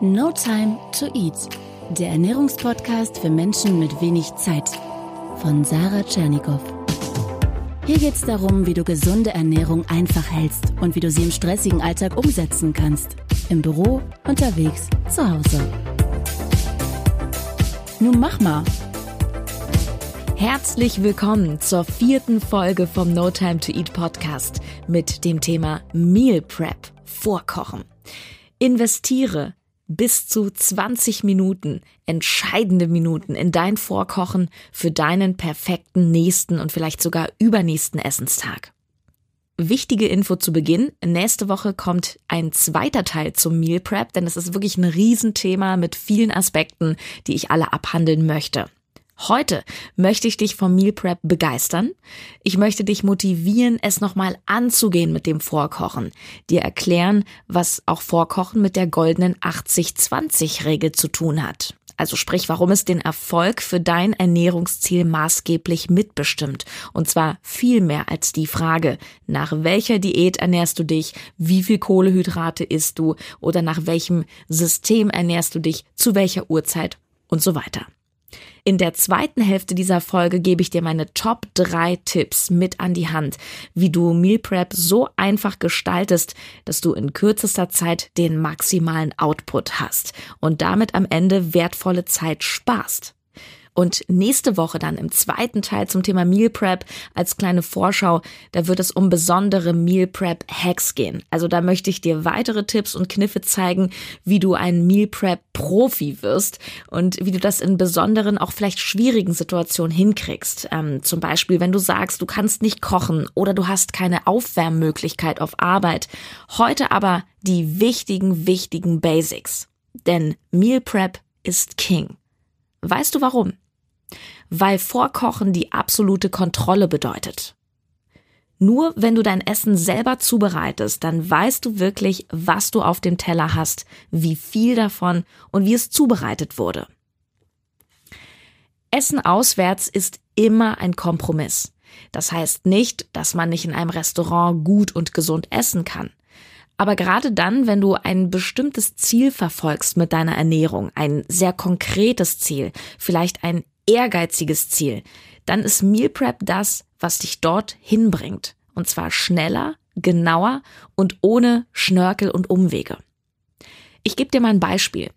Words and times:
No 0.00 0.30
Time 0.30 0.78
to 0.96 1.06
Eat, 1.06 1.48
der 1.90 2.10
Ernährungspodcast 2.10 3.18
für 3.18 3.30
Menschen 3.30 3.80
mit 3.80 4.00
wenig 4.00 4.32
Zeit 4.36 4.68
von 5.38 5.64
Sarah 5.64 6.04
Tschernikow. 6.04 6.60
Hier 7.84 7.98
geht 7.98 8.14
es 8.14 8.20
darum, 8.20 8.64
wie 8.64 8.74
du 8.74 8.84
gesunde 8.84 9.30
Ernährung 9.30 9.84
einfach 9.88 10.30
hältst 10.30 10.66
und 10.80 10.94
wie 10.94 11.00
du 11.00 11.10
sie 11.10 11.24
im 11.24 11.32
stressigen 11.32 11.82
Alltag 11.82 12.16
umsetzen 12.16 12.72
kannst. 12.72 13.16
Im 13.48 13.60
Büro, 13.60 14.00
unterwegs, 14.24 14.86
zu 15.08 15.28
Hause. 15.28 15.68
Nun 17.98 18.20
mach 18.20 18.38
mal! 18.38 18.62
Herzlich 20.36 21.02
willkommen 21.02 21.60
zur 21.60 21.82
vierten 21.82 22.40
Folge 22.40 22.86
vom 22.86 23.12
No 23.12 23.32
Time 23.32 23.58
to 23.58 23.72
Eat 23.72 23.92
Podcast 23.94 24.60
mit 24.86 25.24
dem 25.24 25.40
Thema 25.40 25.80
Meal 25.92 26.40
Prep, 26.40 26.92
Vorkochen. 27.04 27.82
Investiere 28.60 29.54
bis 29.88 30.28
zu 30.28 30.50
20 30.50 31.24
Minuten, 31.24 31.80
entscheidende 32.06 32.86
Minuten 32.86 33.34
in 33.34 33.50
dein 33.50 33.76
Vorkochen 33.76 34.50
für 34.70 34.90
deinen 34.90 35.36
perfekten 35.36 36.10
nächsten 36.10 36.60
und 36.60 36.70
vielleicht 36.70 37.02
sogar 37.02 37.28
übernächsten 37.38 37.98
Essenstag. 37.98 38.72
Wichtige 39.60 40.06
Info 40.06 40.36
zu 40.36 40.52
Beginn. 40.52 40.92
Nächste 41.04 41.48
Woche 41.48 41.74
kommt 41.74 42.20
ein 42.28 42.52
zweiter 42.52 43.02
Teil 43.02 43.32
zum 43.32 43.58
Meal 43.58 43.80
Prep, 43.80 44.12
denn 44.12 44.24
es 44.24 44.36
ist 44.36 44.54
wirklich 44.54 44.76
ein 44.78 44.84
Riesenthema 44.84 45.76
mit 45.76 45.96
vielen 45.96 46.30
Aspekten, 46.30 46.96
die 47.26 47.34
ich 47.34 47.50
alle 47.50 47.72
abhandeln 47.72 48.24
möchte. 48.24 48.66
Heute 49.26 49.64
möchte 49.96 50.28
ich 50.28 50.36
dich 50.36 50.54
vom 50.54 50.76
Meal 50.76 50.92
Prep 50.92 51.18
begeistern. 51.24 51.90
Ich 52.44 52.56
möchte 52.56 52.84
dich 52.84 53.02
motivieren, 53.02 53.78
es 53.82 54.00
nochmal 54.00 54.38
anzugehen 54.46 55.12
mit 55.12 55.26
dem 55.26 55.40
Vorkochen. 55.40 56.12
Dir 56.50 56.62
erklären, 56.62 57.24
was 57.48 57.82
auch 57.86 58.00
Vorkochen 58.00 58.62
mit 58.62 58.76
der 58.76 58.86
goldenen 58.86 59.34
80-20-Regel 59.36 60.92
zu 60.92 61.08
tun 61.08 61.42
hat. 61.42 61.74
Also 61.96 62.14
sprich, 62.14 62.48
warum 62.48 62.70
es 62.70 62.84
den 62.84 63.00
Erfolg 63.00 63.60
für 63.60 63.80
dein 63.80 64.12
Ernährungsziel 64.12 65.04
maßgeblich 65.04 65.90
mitbestimmt. 65.90 66.64
Und 66.92 67.10
zwar 67.10 67.38
viel 67.42 67.80
mehr 67.80 68.08
als 68.08 68.32
die 68.32 68.46
Frage, 68.46 68.98
nach 69.26 69.52
welcher 69.52 69.98
Diät 69.98 70.36
ernährst 70.36 70.78
du 70.78 70.84
dich, 70.84 71.12
wie 71.38 71.64
viel 71.64 71.78
Kohlehydrate 71.78 72.62
isst 72.62 73.00
du 73.00 73.16
oder 73.40 73.62
nach 73.62 73.80
welchem 73.82 74.26
System 74.48 75.10
ernährst 75.10 75.56
du 75.56 75.58
dich, 75.58 75.84
zu 75.96 76.14
welcher 76.14 76.48
Uhrzeit 76.48 76.98
und 77.26 77.42
so 77.42 77.56
weiter. 77.56 77.84
In 78.64 78.76
der 78.76 78.92
zweiten 78.92 79.40
Hälfte 79.40 79.74
dieser 79.74 80.00
Folge 80.00 80.40
gebe 80.40 80.60
ich 80.60 80.70
dir 80.70 80.82
meine 80.82 81.12
Top 81.14 81.46
3 81.54 81.96
Tipps 82.04 82.50
mit 82.50 82.80
an 82.80 82.92
die 82.92 83.08
Hand, 83.08 83.38
wie 83.74 83.90
du 83.90 84.12
Meal 84.12 84.38
Prep 84.38 84.72
so 84.74 85.08
einfach 85.16 85.58
gestaltest, 85.58 86.34
dass 86.64 86.80
du 86.80 86.92
in 86.92 87.12
kürzester 87.12 87.70
Zeit 87.70 88.10
den 88.18 88.38
maximalen 88.38 89.14
Output 89.18 89.80
hast 89.80 90.12
und 90.40 90.60
damit 90.60 90.94
am 90.94 91.06
Ende 91.08 91.54
wertvolle 91.54 92.04
Zeit 92.04 92.44
sparst. 92.44 93.14
Und 93.78 94.02
nächste 94.08 94.56
Woche 94.56 94.80
dann 94.80 94.96
im 94.96 95.12
zweiten 95.12 95.62
Teil 95.62 95.86
zum 95.86 96.02
Thema 96.02 96.24
Meal 96.24 96.50
Prep 96.50 96.84
als 97.14 97.36
kleine 97.36 97.62
Vorschau, 97.62 98.22
da 98.50 98.66
wird 98.66 98.80
es 98.80 98.90
um 98.90 99.08
besondere 99.08 99.72
Meal 99.72 100.08
Prep 100.08 100.44
Hacks 100.50 100.96
gehen. 100.96 101.22
Also 101.30 101.46
da 101.46 101.60
möchte 101.60 101.88
ich 101.88 102.00
dir 102.00 102.24
weitere 102.24 102.64
Tipps 102.64 102.96
und 102.96 103.08
Kniffe 103.08 103.40
zeigen, 103.40 103.90
wie 104.24 104.40
du 104.40 104.54
ein 104.54 104.88
Meal 104.88 105.06
Prep 105.06 105.38
Profi 105.52 106.22
wirst 106.22 106.58
und 106.90 107.24
wie 107.24 107.30
du 107.30 107.38
das 107.38 107.60
in 107.60 107.76
besonderen, 107.76 108.36
auch 108.36 108.50
vielleicht 108.50 108.80
schwierigen 108.80 109.32
Situationen 109.32 109.96
hinkriegst. 109.96 110.70
Ähm, 110.72 111.04
zum 111.04 111.20
Beispiel, 111.20 111.60
wenn 111.60 111.70
du 111.70 111.78
sagst, 111.78 112.20
du 112.20 112.26
kannst 112.26 112.62
nicht 112.62 112.82
kochen 112.82 113.28
oder 113.34 113.54
du 113.54 113.68
hast 113.68 113.92
keine 113.92 114.26
Aufwärmmöglichkeit 114.26 115.40
auf 115.40 115.52
Arbeit. 115.58 116.08
Heute 116.58 116.90
aber 116.90 117.22
die 117.42 117.78
wichtigen, 117.78 118.44
wichtigen 118.44 119.00
Basics. 119.00 119.68
Denn 119.92 120.34
Meal 120.50 120.80
Prep 120.80 121.20
ist 121.44 121.76
King. 121.76 122.16
Weißt 122.80 123.14
du 123.14 123.20
warum? 123.20 123.52
Weil 124.50 124.78
Vorkochen 124.78 125.52
die 125.52 125.72
absolute 125.72 126.30
Kontrolle 126.30 126.88
bedeutet. 126.88 127.54
Nur 128.58 128.92
wenn 128.96 129.14
du 129.14 129.22
dein 129.22 129.40
Essen 129.40 129.76
selber 129.76 130.18
zubereitest, 130.18 131.04
dann 131.04 131.28
weißt 131.28 131.64
du 131.64 131.78
wirklich, 131.78 132.26
was 132.30 132.70
du 132.70 132.82
auf 132.82 133.00
dem 133.00 133.16
Teller 133.16 133.54
hast, 133.54 133.84
wie 134.10 134.34
viel 134.34 134.74
davon 134.74 135.24
und 135.52 135.64
wie 135.64 135.74
es 135.74 135.90
zubereitet 135.90 136.58
wurde. 136.58 136.88
Essen 138.90 139.20
auswärts 139.24 139.86
ist 139.86 140.20
immer 140.34 140.78
ein 140.78 140.96
Kompromiss. 140.96 141.72
Das 142.10 142.32
heißt 142.32 142.66
nicht, 142.66 143.08
dass 143.12 143.34
man 143.34 143.48
nicht 143.48 143.64
in 143.64 143.74
einem 143.74 143.90
Restaurant 143.90 144.64
gut 144.64 144.94
und 144.94 145.14
gesund 145.14 145.46
essen 145.50 145.84
kann. 145.84 146.10
Aber 146.76 146.94
gerade 146.94 147.32
dann, 147.32 147.66
wenn 147.66 147.80
du 147.80 147.94
ein 147.94 148.30
bestimmtes 148.30 148.94
Ziel 148.94 149.32
verfolgst 149.32 149.96
mit 149.96 150.12
deiner 150.12 150.36
Ernährung, 150.36 150.90
ein 150.94 151.24
sehr 151.28 151.52
konkretes 151.52 152.38
Ziel, 152.38 152.72
vielleicht 152.98 153.42
ein 153.42 153.64
ehrgeiziges 153.88 154.68
Ziel, 154.70 155.02
dann 155.46 155.60
ist 155.60 155.82
Meal 155.82 156.08
Prep 156.08 156.38
das, 156.42 156.84
was 157.00 157.18
dich 157.18 157.40
dort 157.40 157.76
hinbringt. 157.80 158.54
Und 158.74 158.88
zwar 158.88 159.10
schneller, 159.10 159.74
genauer 159.96 160.62
und 160.94 161.16
ohne 161.20 161.66
Schnörkel 161.72 162.30
und 162.30 162.50
Umwege. 162.50 162.98
Ich 164.04 164.16
gebe 164.16 164.30
dir 164.30 164.40
mal 164.40 164.50
ein 164.50 164.60
Beispiel. 164.60 165.10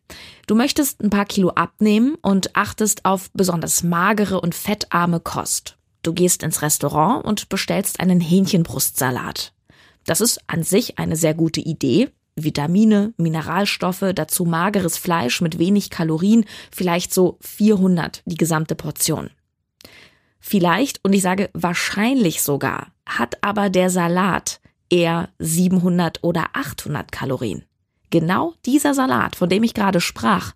Du 0.47 0.55
möchtest 0.55 1.01
ein 1.01 1.09
paar 1.09 1.25
Kilo 1.25 1.49
abnehmen 1.49 2.15
und 2.21 2.55
achtest 2.55 3.05
auf 3.05 3.29
besonders 3.31 3.83
magere 3.83 4.41
und 4.41 4.55
fettarme 4.55 5.19
Kost. 5.19 5.77
Du 6.03 6.13
gehst 6.13 6.43
ins 6.43 6.61
Restaurant 6.61 7.23
und 7.23 7.49
bestellst 7.49 7.99
einen 7.99 8.19
Hähnchenbrustsalat. 8.19 9.53
Das 10.05 10.19
ist 10.19 10.39
an 10.47 10.63
sich 10.63 10.97
eine 10.97 11.15
sehr 11.15 11.35
gute 11.35 11.61
Idee, 11.61 12.09
Vitamine, 12.43 13.13
Mineralstoffe, 13.17 14.05
dazu 14.13 14.45
mageres 14.45 14.97
Fleisch 14.97 15.41
mit 15.41 15.59
wenig 15.59 15.89
Kalorien, 15.89 16.45
vielleicht 16.71 17.13
so 17.13 17.37
400 17.41 18.23
die 18.25 18.35
gesamte 18.35 18.75
Portion. 18.75 19.29
Vielleicht, 20.39 20.99
und 21.03 21.13
ich 21.13 21.21
sage 21.21 21.49
wahrscheinlich 21.53 22.41
sogar, 22.41 22.87
hat 23.05 23.37
aber 23.41 23.69
der 23.69 23.89
Salat 23.89 24.59
eher 24.89 25.29
700 25.39 26.23
oder 26.23 26.47
800 26.53 27.11
Kalorien. 27.11 27.63
Genau 28.09 28.53
dieser 28.65 28.93
Salat, 28.93 29.35
von 29.35 29.49
dem 29.49 29.63
ich 29.63 29.73
gerade 29.73 30.01
sprach. 30.01 30.53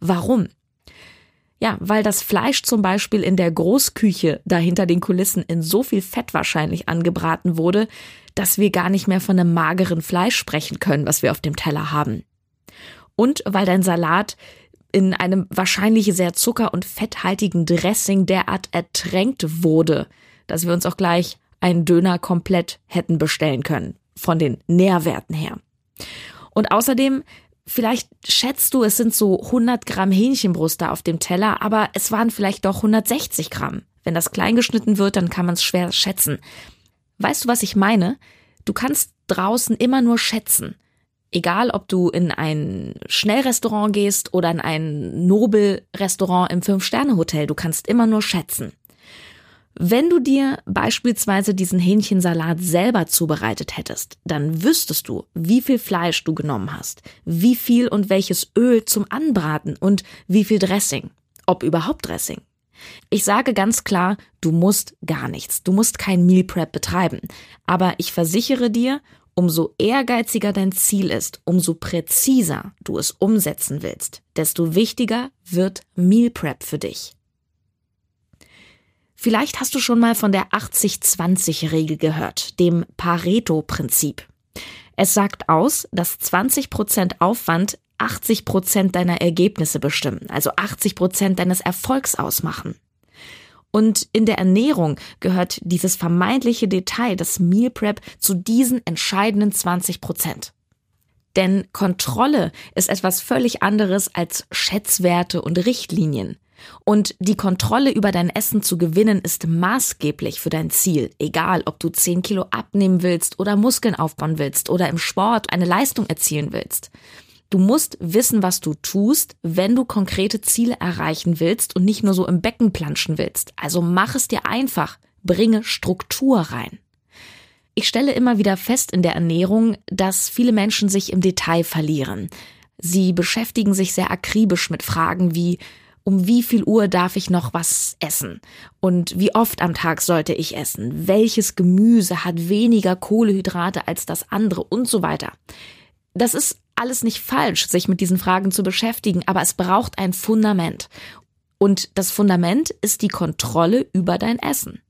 Warum? 0.00 0.48
Ja, 1.58 1.76
weil 1.80 2.02
das 2.02 2.22
Fleisch 2.22 2.62
zum 2.62 2.82
Beispiel 2.82 3.22
in 3.22 3.36
der 3.36 3.50
Großküche 3.50 4.40
dahinter 4.44 4.84
den 4.84 5.00
Kulissen 5.00 5.44
in 5.46 5.62
so 5.62 5.82
viel 5.82 6.02
Fett 6.02 6.34
wahrscheinlich 6.34 6.88
angebraten 6.88 7.56
wurde, 7.56 7.88
dass 8.34 8.58
wir 8.58 8.70
gar 8.70 8.88
nicht 8.88 9.08
mehr 9.08 9.20
von 9.20 9.38
einem 9.38 9.54
mageren 9.54 10.02
Fleisch 10.02 10.36
sprechen 10.36 10.78
können, 10.80 11.06
was 11.06 11.22
wir 11.22 11.30
auf 11.30 11.40
dem 11.40 11.56
Teller 11.56 11.92
haben. 11.92 12.24
Und 13.16 13.42
weil 13.46 13.66
dein 13.66 13.82
Salat 13.82 14.36
in 14.92 15.14
einem 15.14 15.46
wahrscheinlich 15.50 16.14
sehr 16.14 16.34
zucker- 16.34 16.72
und 16.72 16.84
fetthaltigen 16.84 17.66
Dressing 17.66 18.26
derart 18.26 18.68
ertränkt 18.72 19.62
wurde, 19.62 20.06
dass 20.46 20.66
wir 20.66 20.72
uns 20.72 20.86
auch 20.86 20.96
gleich 20.96 21.38
einen 21.60 21.84
Döner 21.84 22.18
komplett 22.18 22.78
hätten 22.86 23.18
bestellen 23.18 23.62
können, 23.62 23.96
von 24.16 24.38
den 24.38 24.58
Nährwerten 24.66 25.34
her. 25.34 25.58
Und 26.50 26.72
außerdem, 26.72 27.22
vielleicht 27.66 28.08
schätzt 28.28 28.74
du, 28.74 28.84
es 28.84 28.96
sind 28.96 29.14
so 29.14 29.40
100 29.42 29.86
Gramm 29.86 30.10
Hähnchenbrust 30.10 30.82
da 30.82 30.90
auf 30.90 31.02
dem 31.02 31.20
Teller, 31.20 31.62
aber 31.62 31.88
es 31.94 32.12
waren 32.12 32.30
vielleicht 32.30 32.64
doch 32.64 32.76
160 32.76 33.50
Gramm. 33.50 33.82
Wenn 34.04 34.14
das 34.14 34.32
klein 34.32 34.56
geschnitten 34.56 34.98
wird, 34.98 35.16
dann 35.16 35.30
kann 35.30 35.46
man 35.46 35.54
es 35.54 35.62
schwer 35.62 35.92
schätzen. 35.92 36.38
Weißt 37.22 37.44
du, 37.44 37.48
was 37.48 37.62
ich 37.62 37.76
meine? 37.76 38.18
Du 38.64 38.72
kannst 38.72 39.12
draußen 39.28 39.76
immer 39.76 40.02
nur 40.02 40.18
schätzen. 40.18 40.74
Egal, 41.30 41.70
ob 41.70 41.88
du 41.88 42.10
in 42.10 42.30
ein 42.30 42.94
Schnellrestaurant 43.06 43.92
gehst 43.94 44.34
oder 44.34 44.50
in 44.50 44.60
ein 44.60 45.26
Nobelrestaurant 45.26 46.52
im 46.52 46.62
Fünf-Sterne-Hotel, 46.62 47.46
du 47.46 47.54
kannst 47.54 47.86
immer 47.86 48.06
nur 48.06 48.20
schätzen. 48.20 48.72
Wenn 49.74 50.10
du 50.10 50.18
dir 50.18 50.58
beispielsweise 50.66 51.54
diesen 51.54 51.78
Hähnchensalat 51.78 52.60
selber 52.60 53.06
zubereitet 53.06 53.78
hättest, 53.78 54.18
dann 54.24 54.62
wüsstest 54.62 55.08
du, 55.08 55.24
wie 55.32 55.62
viel 55.62 55.78
Fleisch 55.78 56.22
du 56.24 56.34
genommen 56.34 56.76
hast, 56.76 57.02
wie 57.24 57.56
viel 57.56 57.88
und 57.88 58.10
welches 58.10 58.52
Öl 58.58 58.84
zum 58.84 59.06
Anbraten 59.08 59.76
und 59.80 60.02
wie 60.28 60.44
viel 60.44 60.58
Dressing, 60.58 61.10
ob 61.46 61.62
überhaupt 61.62 62.06
Dressing. 62.06 62.42
Ich 63.10 63.24
sage 63.24 63.54
ganz 63.54 63.84
klar, 63.84 64.16
du 64.40 64.52
musst 64.52 64.96
gar 65.04 65.28
nichts. 65.28 65.62
Du 65.62 65.72
musst 65.72 65.98
kein 65.98 66.26
Meal 66.26 66.44
Prep 66.44 66.72
betreiben. 66.72 67.20
Aber 67.66 67.94
ich 67.98 68.12
versichere 68.12 68.70
dir, 68.70 69.00
umso 69.34 69.74
ehrgeiziger 69.78 70.52
dein 70.52 70.72
Ziel 70.72 71.10
ist, 71.10 71.40
umso 71.44 71.74
präziser 71.74 72.74
du 72.84 72.98
es 72.98 73.12
umsetzen 73.12 73.82
willst, 73.82 74.22
desto 74.36 74.74
wichtiger 74.74 75.30
wird 75.44 75.80
Meal 75.94 76.30
Prep 76.30 76.62
für 76.62 76.78
dich. 76.78 77.14
Vielleicht 79.14 79.60
hast 79.60 79.74
du 79.74 79.78
schon 79.78 80.00
mal 80.00 80.16
von 80.16 80.32
der 80.32 80.48
80-20-Regel 80.48 81.96
gehört, 81.96 82.58
dem 82.58 82.84
Pareto-Prinzip. 82.96 84.26
Es 84.96 85.14
sagt 85.14 85.48
aus, 85.48 85.88
dass 85.92 86.18
20% 86.18 87.20
Aufwand 87.20 87.78
80 87.98 88.44
Prozent 88.44 88.96
deiner 88.96 89.20
Ergebnisse 89.20 89.78
bestimmen, 89.78 90.26
also 90.28 90.50
80 90.56 90.94
Prozent 90.94 91.38
deines 91.38 91.60
Erfolgs 91.60 92.14
ausmachen. 92.14 92.76
Und 93.70 94.08
in 94.12 94.26
der 94.26 94.38
Ernährung 94.38 94.96
gehört 95.20 95.58
dieses 95.62 95.96
vermeintliche 95.96 96.68
Detail, 96.68 97.16
das 97.16 97.40
Meal 97.40 97.70
Prep, 97.70 98.00
zu 98.18 98.34
diesen 98.34 98.86
entscheidenden 98.86 99.50
20 99.50 100.00
Prozent. 100.00 100.52
Denn 101.36 101.66
Kontrolle 101.72 102.52
ist 102.74 102.90
etwas 102.90 103.22
völlig 103.22 103.62
anderes 103.62 104.14
als 104.14 104.44
Schätzwerte 104.52 105.40
und 105.40 105.64
Richtlinien. 105.64 106.36
Und 106.84 107.16
die 107.18 107.36
Kontrolle 107.36 107.90
über 107.90 108.12
dein 108.12 108.28
Essen 108.30 108.62
zu 108.62 108.78
gewinnen 108.78 109.20
ist 109.20 109.46
maßgeblich 109.46 110.40
für 110.40 110.50
dein 110.50 110.70
Ziel, 110.70 111.10
egal 111.18 111.62
ob 111.64 111.80
du 111.80 111.88
10 111.88 112.22
Kilo 112.22 112.42
abnehmen 112.50 113.02
willst 113.02 113.40
oder 113.40 113.56
Muskeln 113.56 113.94
aufbauen 113.94 114.38
willst 114.38 114.70
oder 114.70 114.88
im 114.88 114.98
Sport 114.98 115.52
eine 115.52 115.64
Leistung 115.64 116.06
erzielen 116.06 116.52
willst. 116.52 116.90
Du 117.52 117.58
musst 117.58 117.98
wissen, 118.00 118.42
was 118.42 118.60
du 118.60 118.72
tust, 118.72 119.36
wenn 119.42 119.76
du 119.76 119.84
konkrete 119.84 120.40
Ziele 120.40 120.76
erreichen 120.80 121.38
willst 121.38 121.76
und 121.76 121.84
nicht 121.84 122.02
nur 122.02 122.14
so 122.14 122.26
im 122.26 122.40
Becken 122.40 122.72
planschen 122.72 123.18
willst. 123.18 123.52
Also 123.56 123.82
mach 123.82 124.14
es 124.14 124.26
dir 124.26 124.46
einfach, 124.46 124.98
bringe 125.22 125.62
Struktur 125.62 126.40
rein. 126.40 126.78
Ich 127.74 127.86
stelle 127.86 128.12
immer 128.12 128.38
wieder 128.38 128.56
fest 128.56 128.90
in 128.90 129.02
der 129.02 129.14
Ernährung, 129.14 129.76
dass 129.84 130.30
viele 130.30 130.52
Menschen 130.52 130.88
sich 130.88 131.12
im 131.12 131.20
Detail 131.20 131.62
verlieren. 131.62 132.30
Sie 132.78 133.12
beschäftigen 133.12 133.74
sich 133.74 133.92
sehr 133.92 134.10
akribisch 134.10 134.70
mit 134.70 134.82
Fragen 134.82 135.34
wie, 135.34 135.58
um 136.04 136.26
wie 136.26 136.42
viel 136.42 136.64
Uhr 136.64 136.88
darf 136.88 137.16
ich 137.16 137.28
noch 137.28 137.52
was 137.52 137.98
essen? 138.00 138.40
Und 138.80 139.18
wie 139.18 139.34
oft 139.34 139.60
am 139.60 139.74
Tag 139.74 140.00
sollte 140.00 140.32
ich 140.32 140.56
essen? 140.56 141.06
Welches 141.06 141.54
Gemüse 141.54 142.24
hat 142.24 142.48
weniger 142.48 142.96
Kohlehydrate 142.96 143.86
als 143.88 144.06
das 144.06 144.32
andere 144.32 144.64
und 144.64 144.88
so 144.88 145.02
weiter? 145.02 145.32
Das 146.14 146.32
ist 146.32 146.61
alles 146.82 147.04
nicht 147.04 147.20
falsch, 147.20 147.68
sich 147.68 147.86
mit 147.86 148.00
diesen 148.00 148.18
Fragen 148.18 148.50
zu 148.50 148.64
beschäftigen, 148.64 149.22
aber 149.26 149.40
es 149.40 149.54
braucht 149.54 149.98
ein 149.98 150.12
Fundament. 150.12 150.88
Und 151.58 151.96
das 151.96 152.10
Fundament 152.10 152.70
ist 152.80 153.02
die 153.02 153.08
Kontrolle 153.08 153.86
über 153.92 154.18
dein 154.18 154.40
Essen. 154.40 154.82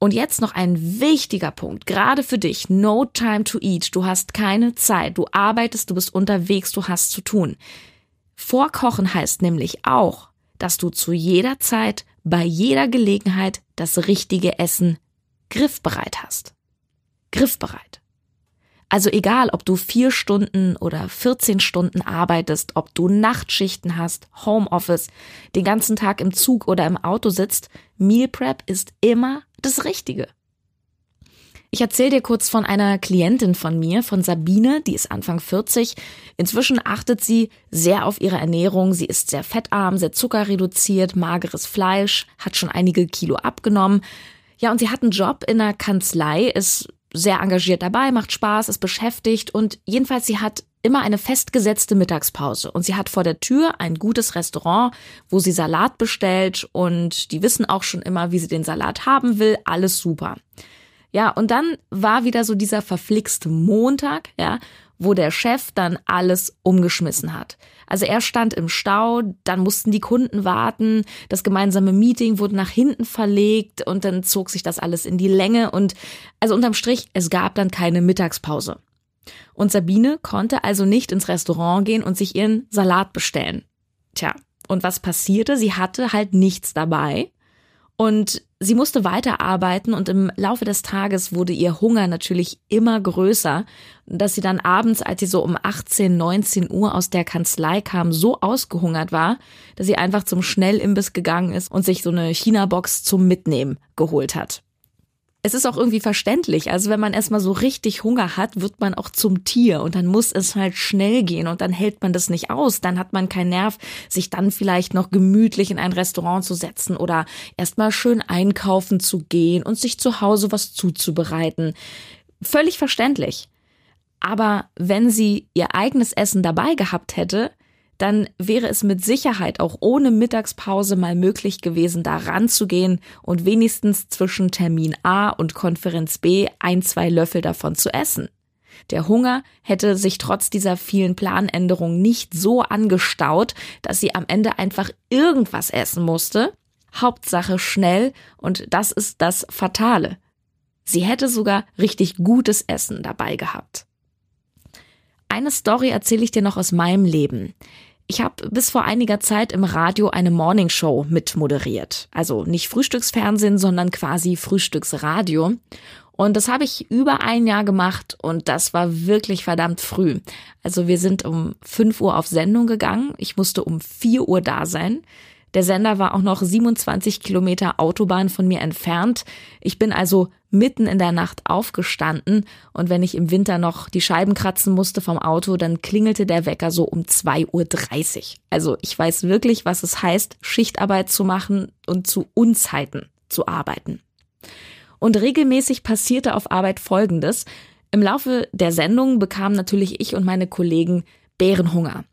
Und 0.00 0.12
jetzt 0.12 0.40
noch 0.40 0.52
ein 0.52 1.00
wichtiger 1.00 1.52
Punkt, 1.52 1.86
gerade 1.86 2.24
für 2.24 2.38
dich. 2.38 2.68
No 2.68 3.04
time 3.04 3.44
to 3.44 3.58
eat. 3.60 3.94
Du 3.94 4.04
hast 4.04 4.34
keine 4.34 4.74
Zeit. 4.74 5.16
Du 5.16 5.26
arbeitest, 5.30 5.90
du 5.90 5.94
bist 5.94 6.12
unterwegs, 6.12 6.72
du 6.72 6.88
hast 6.88 7.12
zu 7.12 7.20
tun. 7.20 7.56
Vorkochen 8.34 9.14
heißt 9.14 9.42
nämlich 9.42 9.84
auch, 9.84 10.30
dass 10.58 10.76
du 10.76 10.90
zu 10.90 11.12
jeder 11.12 11.60
Zeit, 11.60 12.04
bei 12.24 12.42
jeder 12.42 12.88
Gelegenheit 12.88 13.62
das 13.76 14.08
richtige 14.08 14.58
Essen 14.58 14.98
griffbereit 15.50 16.24
hast. 16.24 16.54
Griffbereit. 17.30 17.99
Also 18.90 19.08
egal, 19.08 19.50
ob 19.52 19.64
du 19.64 19.76
vier 19.76 20.10
Stunden 20.10 20.76
oder 20.76 21.08
14 21.08 21.60
Stunden 21.60 22.02
arbeitest, 22.02 22.72
ob 22.74 22.92
du 22.92 23.08
Nachtschichten 23.08 23.96
hast, 23.96 24.28
Homeoffice, 24.44 25.06
den 25.54 25.62
ganzen 25.62 25.94
Tag 25.94 26.20
im 26.20 26.34
Zug 26.34 26.66
oder 26.66 26.86
im 26.86 26.96
Auto 26.96 27.30
sitzt, 27.30 27.70
Meal 27.96 28.26
Prep 28.26 28.64
ist 28.66 28.92
immer 29.00 29.42
das 29.62 29.84
Richtige. 29.84 30.26
Ich 31.70 31.80
erzähle 31.80 32.10
dir 32.10 32.20
kurz 32.20 32.48
von 32.48 32.64
einer 32.64 32.98
Klientin 32.98 33.54
von 33.54 33.78
mir, 33.78 34.02
von 34.02 34.24
Sabine, 34.24 34.80
die 34.80 34.96
ist 34.96 35.12
Anfang 35.12 35.38
40. 35.38 35.94
Inzwischen 36.36 36.80
achtet 36.84 37.22
sie 37.22 37.50
sehr 37.70 38.06
auf 38.06 38.20
ihre 38.20 38.38
Ernährung. 38.38 38.92
Sie 38.92 39.06
ist 39.06 39.30
sehr 39.30 39.44
fettarm, 39.44 39.96
sehr 39.98 40.10
zuckerreduziert, 40.10 41.14
mageres 41.14 41.66
Fleisch, 41.66 42.26
hat 42.38 42.56
schon 42.56 42.70
einige 42.70 43.06
Kilo 43.06 43.36
abgenommen. 43.36 44.02
Ja, 44.58 44.72
und 44.72 44.80
sie 44.80 44.88
hat 44.88 45.02
einen 45.02 45.12
Job 45.12 45.44
in 45.46 45.60
einer 45.60 45.72
Kanzlei, 45.72 46.46
ist 46.46 46.88
sehr 47.12 47.40
engagiert 47.40 47.82
dabei, 47.82 48.12
macht 48.12 48.32
Spaß, 48.32 48.68
ist 48.68 48.78
beschäftigt 48.78 49.52
und 49.52 49.78
jedenfalls 49.84 50.26
sie 50.26 50.38
hat 50.38 50.64
immer 50.82 51.02
eine 51.02 51.18
festgesetzte 51.18 51.94
Mittagspause. 51.94 52.70
Und 52.70 52.84
sie 52.84 52.94
hat 52.94 53.08
vor 53.08 53.22
der 53.22 53.40
Tür 53.40 53.80
ein 53.80 53.96
gutes 53.96 54.34
Restaurant, 54.34 54.94
wo 55.28 55.38
sie 55.38 55.52
Salat 55.52 55.98
bestellt 55.98 56.68
und 56.72 57.32
die 57.32 57.42
wissen 57.42 57.66
auch 57.66 57.82
schon 57.82 58.02
immer, 58.02 58.32
wie 58.32 58.38
sie 58.38 58.48
den 58.48 58.64
Salat 58.64 59.06
haben 59.06 59.38
will, 59.38 59.58
alles 59.64 59.98
super. 59.98 60.36
Ja, 61.12 61.30
und 61.30 61.50
dann 61.50 61.76
war 61.90 62.24
wieder 62.24 62.44
so 62.44 62.54
dieser 62.54 62.82
verflixte 62.82 63.48
Montag, 63.48 64.30
ja, 64.38 64.58
wo 65.00 65.14
der 65.14 65.32
Chef 65.32 65.72
dann 65.72 65.98
alles 66.04 66.56
umgeschmissen 66.62 67.32
hat. 67.32 67.58
Also 67.86 68.04
er 68.04 68.20
stand 68.20 68.54
im 68.54 68.68
Stau, 68.68 69.22
dann 69.42 69.60
mussten 69.60 69.90
die 69.90 69.98
Kunden 69.98 70.44
warten, 70.44 71.04
das 71.28 71.42
gemeinsame 71.42 71.92
Meeting 71.92 72.38
wurde 72.38 72.54
nach 72.54 72.68
hinten 72.68 73.04
verlegt 73.04 73.84
und 73.86 74.04
dann 74.04 74.22
zog 74.22 74.50
sich 74.50 74.62
das 74.62 74.78
alles 74.78 75.06
in 75.06 75.18
die 75.18 75.28
Länge 75.28 75.72
und 75.72 75.94
also 76.38 76.54
unterm 76.54 76.74
Strich, 76.74 77.08
es 77.14 77.30
gab 77.30 77.56
dann 77.56 77.70
keine 77.70 78.02
Mittagspause. 78.02 78.78
Und 79.54 79.72
Sabine 79.72 80.18
konnte 80.22 80.64
also 80.64 80.84
nicht 80.84 81.12
ins 81.12 81.28
Restaurant 81.28 81.86
gehen 81.86 82.02
und 82.02 82.16
sich 82.16 82.36
ihren 82.36 82.66
Salat 82.70 83.12
bestellen. 83.12 83.64
Tja, 84.14 84.34
und 84.68 84.82
was 84.82 85.00
passierte? 85.00 85.56
Sie 85.56 85.72
hatte 85.72 86.12
halt 86.12 86.34
nichts 86.34 86.74
dabei 86.74 87.32
und 88.00 88.40
sie 88.60 88.74
musste 88.74 89.04
weiterarbeiten 89.04 89.92
und 89.92 90.08
im 90.08 90.32
Laufe 90.34 90.64
des 90.64 90.80
Tages 90.80 91.34
wurde 91.34 91.52
ihr 91.52 91.82
Hunger 91.82 92.06
natürlich 92.06 92.58
immer 92.66 92.98
größer, 92.98 93.66
dass 94.06 94.34
sie 94.34 94.40
dann 94.40 94.58
abends, 94.58 95.02
als 95.02 95.20
sie 95.20 95.26
so 95.26 95.44
um 95.44 95.58
18, 95.62 96.16
19 96.16 96.70
Uhr 96.70 96.94
aus 96.94 97.10
der 97.10 97.24
Kanzlei 97.24 97.82
kam, 97.82 98.10
so 98.10 98.40
ausgehungert 98.40 99.12
war, 99.12 99.36
dass 99.76 99.86
sie 99.86 99.98
einfach 99.98 100.22
zum 100.22 100.40
Schnellimbiss 100.40 101.12
gegangen 101.12 101.52
ist 101.52 101.70
und 101.70 101.84
sich 101.84 102.02
so 102.02 102.08
eine 102.08 102.32
China-Box 102.32 103.02
zum 103.02 103.28
Mitnehmen 103.28 103.78
geholt 103.96 104.34
hat 104.34 104.62
es 105.42 105.54
ist 105.54 105.66
auch 105.66 105.76
irgendwie 105.76 106.00
verständlich. 106.00 106.70
Also 106.70 106.90
wenn 106.90 107.00
man 107.00 107.14
erstmal 107.14 107.40
so 107.40 107.52
richtig 107.52 108.04
Hunger 108.04 108.36
hat, 108.36 108.60
wird 108.60 108.78
man 108.80 108.94
auch 108.94 109.08
zum 109.08 109.44
Tier 109.44 109.80
und 109.80 109.94
dann 109.94 110.06
muss 110.06 110.32
es 110.32 110.54
halt 110.54 110.74
schnell 110.74 111.22
gehen 111.22 111.46
und 111.46 111.60
dann 111.60 111.72
hält 111.72 112.02
man 112.02 112.12
das 112.12 112.28
nicht 112.28 112.50
aus. 112.50 112.80
Dann 112.80 112.98
hat 112.98 113.12
man 113.12 113.28
keinen 113.28 113.50
Nerv, 113.50 113.78
sich 114.08 114.28
dann 114.28 114.50
vielleicht 114.50 114.92
noch 114.92 115.10
gemütlich 115.10 115.70
in 115.70 115.78
ein 115.78 115.92
Restaurant 115.92 116.44
zu 116.44 116.54
setzen 116.54 116.96
oder 116.96 117.24
erstmal 117.56 117.90
schön 117.90 118.20
einkaufen 118.20 119.00
zu 119.00 119.24
gehen 119.28 119.62
und 119.62 119.78
sich 119.78 119.98
zu 119.98 120.20
Hause 120.20 120.52
was 120.52 120.74
zuzubereiten. 120.74 121.74
Völlig 122.42 122.76
verständlich. 122.76 123.48
Aber 124.20 124.66
wenn 124.76 125.10
sie 125.10 125.48
ihr 125.54 125.74
eigenes 125.74 126.12
Essen 126.12 126.42
dabei 126.42 126.74
gehabt 126.74 127.16
hätte, 127.16 127.50
dann 128.00 128.30
wäre 128.38 128.66
es 128.66 128.82
mit 128.82 129.04
Sicherheit 129.04 129.60
auch 129.60 129.76
ohne 129.80 130.10
Mittagspause 130.10 130.96
mal 130.96 131.14
möglich 131.14 131.60
gewesen, 131.60 132.02
da 132.02 132.16
ranzugehen 132.16 133.00
und 133.22 133.44
wenigstens 133.44 134.08
zwischen 134.08 134.50
Termin 134.50 134.96
A 135.02 135.28
und 135.28 135.52
Konferenz 135.52 136.16
B 136.16 136.48
ein, 136.58 136.80
zwei 136.80 137.10
Löffel 137.10 137.42
davon 137.42 137.74
zu 137.74 137.92
essen. 137.92 138.30
Der 138.88 139.06
Hunger 139.06 139.42
hätte 139.62 139.96
sich 139.98 140.16
trotz 140.16 140.48
dieser 140.48 140.78
vielen 140.78 141.14
Planänderungen 141.14 142.00
nicht 142.00 142.32
so 142.32 142.62
angestaut, 142.62 143.54
dass 143.82 144.00
sie 144.00 144.14
am 144.14 144.24
Ende 144.28 144.58
einfach 144.58 144.90
irgendwas 145.10 145.68
essen 145.68 146.02
musste. 146.02 146.54
Hauptsache 146.94 147.58
schnell 147.58 148.14
und 148.38 148.64
das 148.70 148.92
ist 148.92 149.20
das 149.20 149.46
Fatale. 149.50 150.16
Sie 150.84 151.02
hätte 151.02 151.28
sogar 151.28 151.66
richtig 151.78 152.16
gutes 152.16 152.62
Essen 152.62 153.02
dabei 153.02 153.36
gehabt. 153.36 153.86
Eine 155.28 155.52
Story 155.52 155.90
erzähle 155.90 156.24
ich 156.24 156.32
dir 156.32 156.42
noch 156.42 156.56
aus 156.56 156.72
meinem 156.72 157.04
Leben. 157.04 157.54
Ich 158.10 158.20
habe 158.20 158.48
bis 158.50 158.70
vor 158.70 158.82
einiger 158.82 159.20
Zeit 159.20 159.52
im 159.52 159.62
Radio 159.62 160.10
eine 160.10 160.32
Morningshow 160.32 161.06
mitmoderiert. 161.08 162.08
Also 162.10 162.42
nicht 162.42 162.68
Frühstücksfernsehen, 162.68 163.56
sondern 163.56 163.92
quasi 163.92 164.34
Frühstücksradio. 164.34 165.52
Und 166.10 166.36
das 166.36 166.48
habe 166.48 166.64
ich 166.64 166.90
über 166.90 167.22
ein 167.22 167.46
Jahr 167.46 167.62
gemacht 167.62 168.18
und 168.20 168.48
das 168.48 168.74
war 168.74 169.06
wirklich 169.06 169.44
verdammt 169.44 169.80
früh. 169.80 170.18
Also 170.64 170.88
wir 170.88 170.98
sind 170.98 171.24
um 171.24 171.54
5 171.62 172.00
Uhr 172.00 172.18
auf 172.18 172.26
Sendung 172.26 172.66
gegangen. 172.66 173.14
Ich 173.16 173.36
musste 173.36 173.62
um 173.62 173.80
4 173.80 174.28
Uhr 174.28 174.40
da 174.40 174.66
sein. 174.66 175.02
Der 175.54 175.62
Sender 175.62 175.98
war 175.98 176.14
auch 176.14 176.22
noch 176.22 176.42
27 176.42 177.20
Kilometer 177.20 177.74
Autobahn 177.78 178.28
von 178.28 178.46
mir 178.46 178.60
entfernt. 178.60 179.24
Ich 179.60 179.78
bin 179.78 179.92
also 179.92 180.28
mitten 180.50 180.86
in 180.86 180.98
der 180.98 181.12
Nacht 181.12 181.42
aufgestanden 181.44 182.44
und 182.72 182.88
wenn 182.88 183.02
ich 183.02 183.16
im 183.16 183.30
Winter 183.30 183.58
noch 183.58 183.88
die 183.88 184.00
Scheiben 184.00 184.34
kratzen 184.34 184.74
musste 184.74 185.00
vom 185.00 185.18
Auto, 185.18 185.56
dann 185.56 185.80
klingelte 185.80 186.26
der 186.26 186.46
Wecker 186.46 186.70
so 186.70 186.84
um 186.84 187.02
2.30 187.02 188.16
Uhr. 188.16 188.22
Also 188.50 188.76
ich 188.82 188.98
weiß 188.98 189.24
wirklich, 189.24 189.64
was 189.64 189.82
es 189.82 190.02
heißt, 190.02 190.38
Schichtarbeit 190.40 191.10
zu 191.10 191.24
machen 191.24 191.72
und 191.86 192.06
zu 192.06 192.28
Unzeiten 192.34 193.08
zu 193.28 193.46
arbeiten. 193.46 194.00
Und 194.98 195.20
regelmäßig 195.20 195.82
passierte 195.82 196.34
auf 196.34 196.50
Arbeit 196.50 196.78
Folgendes. 196.78 197.44
Im 197.90 198.02
Laufe 198.02 198.48
der 198.52 198.72
Sendung 198.72 199.18
bekamen 199.18 199.56
natürlich 199.56 200.00
ich 200.00 200.14
und 200.14 200.24
meine 200.24 200.46
Kollegen 200.46 201.04
Bärenhunger. 201.38 202.04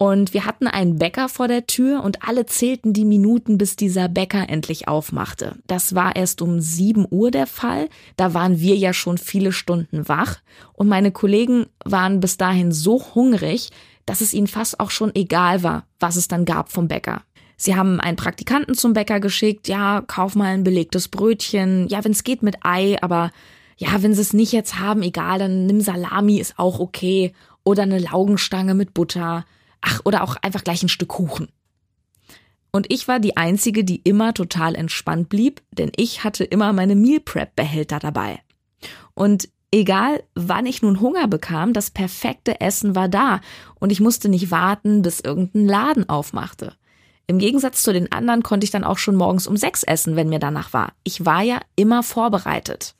Und 0.00 0.32
wir 0.32 0.44
hatten 0.44 0.68
einen 0.68 0.96
Bäcker 0.96 1.28
vor 1.28 1.48
der 1.48 1.66
Tür 1.66 2.04
und 2.04 2.22
alle 2.22 2.46
zählten 2.46 2.92
die 2.92 3.04
Minuten, 3.04 3.58
bis 3.58 3.74
dieser 3.74 4.08
Bäcker 4.08 4.48
endlich 4.48 4.86
aufmachte. 4.86 5.56
Das 5.66 5.96
war 5.96 6.14
erst 6.14 6.40
um 6.40 6.60
7 6.60 7.04
Uhr 7.10 7.32
der 7.32 7.48
Fall. 7.48 7.88
Da 8.16 8.32
waren 8.32 8.60
wir 8.60 8.76
ja 8.76 8.92
schon 8.92 9.18
viele 9.18 9.50
Stunden 9.50 10.08
wach. 10.08 10.36
Und 10.72 10.86
meine 10.86 11.10
Kollegen 11.10 11.66
waren 11.84 12.20
bis 12.20 12.36
dahin 12.36 12.70
so 12.70 13.02
hungrig, 13.16 13.70
dass 14.06 14.20
es 14.20 14.32
ihnen 14.32 14.46
fast 14.46 14.78
auch 14.78 14.92
schon 14.92 15.12
egal 15.16 15.64
war, 15.64 15.84
was 15.98 16.14
es 16.14 16.28
dann 16.28 16.44
gab 16.44 16.70
vom 16.70 16.86
Bäcker. 16.86 17.22
Sie 17.56 17.74
haben 17.74 17.98
einen 17.98 18.16
Praktikanten 18.16 18.76
zum 18.76 18.92
Bäcker 18.92 19.18
geschickt, 19.18 19.66
ja, 19.66 20.04
kauf 20.06 20.36
mal 20.36 20.54
ein 20.54 20.62
belegtes 20.62 21.08
Brötchen, 21.08 21.88
ja, 21.88 22.04
wenn 22.04 22.12
es 22.12 22.22
geht 22.22 22.44
mit 22.44 22.58
Ei, 22.62 22.96
aber 23.02 23.32
ja, 23.76 24.00
wenn 24.00 24.14
sie 24.14 24.20
es 24.20 24.32
nicht 24.32 24.52
jetzt 24.52 24.78
haben, 24.78 25.02
egal, 25.02 25.40
dann 25.40 25.66
nimm 25.66 25.80
Salami, 25.80 26.38
ist 26.38 26.56
auch 26.56 26.78
okay. 26.78 27.32
Oder 27.64 27.82
eine 27.82 27.98
Laugenstange 27.98 28.74
mit 28.74 28.94
Butter. 28.94 29.44
Ach, 29.80 30.00
oder 30.04 30.22
auch 30.22 30.36
einfach 30.42 30.64
gleich 30.64 30.82
ein 30.82 30.88
Stück 30.88 31.08
Kuchen. 31.08 31.48
Und 32.70 32.92
ich 32.92 33.08
war 33.08 33.18
die 33.18 33.36
Einzige, 33.36 33.84
die 33.84 34.02
immer 34.02 34.34
total 34.34 34.74
entspannt 34.74 35.28
blieb, 35.28 35.62
denn 35.72 35.90
ich 35.96 36.24
hatte 36.24 36.44
immer 36.44 36.72
meine 36.72 36.94
Meal 36.94 37.20
Prep 37.20 37.56
Behälter 37.56 37.98
dabei. 37.98 38.40
Und 39.14 39.48
Egal, 39.70 40.22
wann 40.34 40.64
ich 40.64 40.80
nun 40.80 41.00
Hunger 41.00 41.28
bekam, 41.28 41.74
das 41.74 41.90
perfekte 41.90 42.60
Essen 42.60 42.94
war 42.94 43.08
da 43.08 43.42
und 43.78 43.92
ich 43.92 44.00
musste 44.00 44.30
nicht 44.30 44.50
warten, 44.50 45.02
bis 45.02 45.20
irgendein 45.20 45.66
Laden 45.66 46.08
aufmachte. 46.08 46.74
Im 47.26 47.38
Gegensatz 47.38 47.82
zu 47.82 47.92
den 47.92 48.10
anderen 48.10 48.42
konnte 48.42 48.64
ich 48.64 48.70
dann 48.70 48.84
auch 48.84 48.96
schon 48.96 49.14
morgens 49.14 49.46
um 49.46 49.58
sechs 49.58 49.82
essen, 49.82 50.16
wenn 50.16 50.30
mir 50.30 50.38
danach 50.38 50.72
war. 50.72 50.94
Ich 51.04 51.26
war 51.26 51.42
ja 51.42 51.60
immer 51.76 52.02
vorbereitet. 52.02 52.94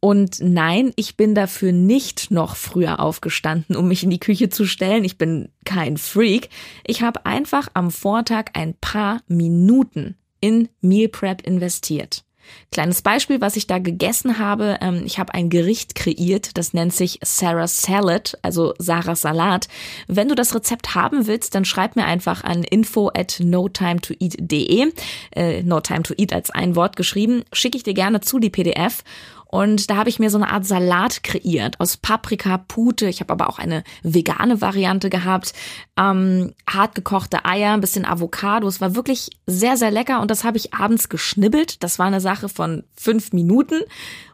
Und 0.00 0.38
nein, 0.40 0.92
ich 0.96 1.16
bin 1.16 1.34
dafür 1.34 1.72
nicht 1.72 2.30
noch 2.30 2.56
früher 2.56 3.00
aufgestanden, 3.00 3.76
um 3.76 3.88
mich 3.88 4.02
in 4.02 4.10
die 4.10 4.20
Küche 4.20 4.48
zu 4.48 4.66
stellen. 4.66 5.04
Ich 5.04 5.18
bin 5.18 5.48
kein 5.64 5.96
Freak. 5.96 6.50
Ich 6.84 7.02
habe 7.02 7.26
einfach 7.26 7.68
am 7.74 7.90
Vortag 7.90 8.50
ein 8.54 8.74
paar 8.80 9.20
Minuten 9.26 10.16
in 10.40 10.68
Meal 10.80 11.08
Prep 11.08 11.46
investiert. 11.46 12.26
Kleines 12.72 13.02
Beispiel, 13.02 13.40
was 13.40 13.56
ich 13.56 13.66
da 13.66 13.78
gegessen 13.78 14.38
habe. 14.38 14.78
Ähm, 14.80 15.02
ich 15.04 15.18
habe 15.18 15.34
ein 15.34 15.50
Gericht 15.50 15.94
kreiert, 15.94 16.56
das 16.56 16.74
nennt 16.74 16.94
sich 16.94 17.18
Sarah 17.22 17.68
Salad, 17.68 18.38
also 18.42 18.74
Sarah 18.78 19.16
Salat. 19.16 19.68
Wenn 20.06 20.28
du 20.28 20.34
das 20.34 20.54
Rezept 20.54 20.94
haben 20.94 21.26
willst, 21.26 21.54
dann 21.54 21.64
schreib 21.64 21.96
mir 21.96 22.04
einfach 22.04 22.44
an 22.44 22.64
info 22.64 23.10
at 23.14 23.40
notimetoeat.de. 23.40 24.92
Äh, 25.34 25.62
no 25.62 25.80
time 25.80 26.02
to 26.02 26.14
eat 26.16 26.32
als 26.32 26.50
ein 26.50 26.76
Wort 26.76 26.96
geschrieben. 26.96 27.44
Schicke 27.52 27.76
ich 27.76 27.82
dir 27.82 27.94
gerne 27.94 28.20
zu 28.20 28.38
die 28.38 28.50
PDF. 28.50 29.02
Und 29.48 29.90
da 29.90 29.96
habe 29.96 30.08
ich 30.08 30.18
mir 30.18 30.28
so 30.28 30.38
eine 30.38 30.50
Art 30.50 30.66
Salat 30.66 31.22
kreiert 31.22 31.78
aus 31.80 31.96
Paprika, 31.96 32.58
Pute. 32.58 33.08
Ich 33.08 33.20
habe 33.20 33.32
aber 33.32 33.48
auch 33.48 33.58
eine 33.58 33.84
vegane 34.02 34.60
Variante 34.60 35.08
gehabt. 35.08 35.52
Ähm, 35.96 36.52
hart 36.68 36.94
gekochte 36.96 37.44
Eier, 37.44 37.72
ein 37.72 37.80
bisschen 37.80 38.04
Avocado. 38.04 38.66
Es 38.66 38.80
war 38.80 38.96
wirklich 38.96 39.30
sehr, 39.46 39.76
sehr 39.76 39.92
lecker. 39.92 40.20
Und 40.20 40.30
das 40.30 40.42
habe 40.42 40.56
ich 40.56 40.74
abends 40.74 41.08
geschnibbelt. 41.08 41.82
Das 41.84 41.98
war 41.98 42.06
eine 42.06 42.20
Sache 42.20 42.48
von 42.48 42.84
fünf 42.96 43.32
Minuten. 43.32 43.82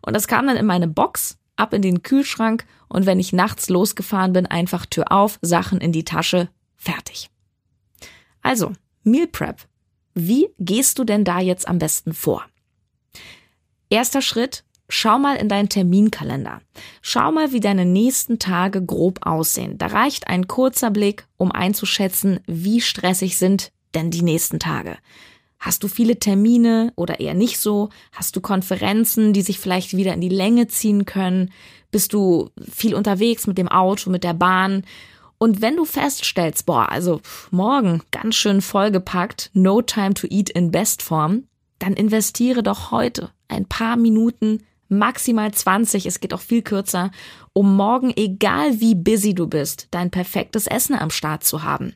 Und 0.01 0.15
das 0.15 0.27
kam 0.29 0.47
dann 0.47 0.57
in 0.57 0.67
meine 0.67 0.89
Box, 0.89 1.39
ab 1.57 1.75
in 1.75 1.83
den 1.83 2.03
Kühlschrank. 2.03 2.65
Und 2.89 3.05
wenn 3.05 3.21
ich 3.21 3.35
nachts 3.35 3.69
losgefahren 3.69 4.33
bin, 4.33 4.47
einfach 4.47 4.87
Tür 4.87 5.13
auf, 5.13 5.39
Sachen 5.43 5.81
in 5.81 5.93
die 5.93 6.05
Tasche, 6.05 6.49
fertig. 6.77 7.31
Also, 8.41 8.73
Meal 9.05 9.27
Prep. 9.27 9.67
Wie 10.15 10.49
gehst 10.59 10.99
du 10.99 11.05
denn 11.05 11.25
da 11.25 11.39
jetzt 11.39 11.69
am 11.69 11.79
besten 11.79 12.13
vor? 12.13 12.45
Erster 13.89 14.23
Schritt, 14.23 14.65
Schau 14.95 15.19
mal 15.19 15.37
in 15.37 15.49
deinen 15.49 15.71
Terminkalender. 15.71 16.61
Schau 17.01 17.33
mal, 17.33 17.51
wie 17.53 17.61
deine 17.61 17.87
nächsten 17.87 18.39
Tage 18.39 18.85
grob 18.85 19.21
aussehen. 19.23 19.79
Da 19.79 19.87
reicht 19.87 20.29
ein 20.29 20.49
kurzer 20.49 20.91
Blick, 20.91 21.27
um 21.39 21.51
einzuschätzen, 21.51 22.41
wie 22.47 22.83
stressig 22.83 23.39
sind 23.39 23.73
denn 23.95 24.11
die 24.11 24.21
nächsten 24.21 24.59
Tage. 24.59 24.99
Hast 25.59 25.83
du 25.83 25.89
viele 25.89 26.19
Termine 26.19 26.93
oder 26.95 27.21
eher 27.21 27.33
nicht 27.33 27.59
so? 27.59 27.89
Hast 28.13 28.37
du 28.37 28.43
Konferenzen, 28.43 29.33
die 29.33 29.41
sich 29.41 29.59
vielleicht 29.59 29.97
wieder 29.97 30.13
in 30.13 30.21
die 30.21 30.29
Länge 30.29 30.69
ziehen 30.69 31.07
können? 31.07 31.51
Bist 31.91 32.13
du 32.13 32.51
viel 32.71 32.95
unterwegs 32.95 33.47
mit 33.47 33.57
dem 33.57 33.69
Auto, 33.69 34.11
mit 34.11 34.25
der 34.25 34.35
Bahn? 34.35 34.85
Und 35.39 35.63
wenn 35.63 35.77
du 35.77 35.87
feststellst, 35.87 36.67
boah, 36.67 36.91
also 36.91 37.23
morgen 37.51 38.03
ganz 38.11 38.35
schön 38.35 38.61
vollgepackt, 38.61 39.51
no 39.55 39.81
time 39.81 40.13
to 40.13 40.27
eat 40.29 40.51
in 40.51 40.71
Bestform, 40.71 41.45
dann 41.79 41.95
investiere 41.95 42.63
doch 42.63 42.91
heute 42.91 43.31
ein 43.49 43.65
paar 43.65 43.97
Minuten 43.97 44.61
maximal 44.93 45.53
20, 45.53 46.07
es 46.07 46.21
geht 46.21 46.35
auch 46.35 46.41
viel 46.41 46.63
kürzer, 46.63 47.11
um 47.53 47.77
morgen, 47.77 48.13
egal 48.17 48.81
wie 48.81 48.95
busy 48.95 49.35
du 49.35 49.47
bist, 49.47 49.89
dein 49.91 50.11
perfektes 50.11 50.67
Essen 50.67 50.95
am 50.95 51.11
Start 51.11 51.45
zu 51.45 51.63
haben. 51.63 51.95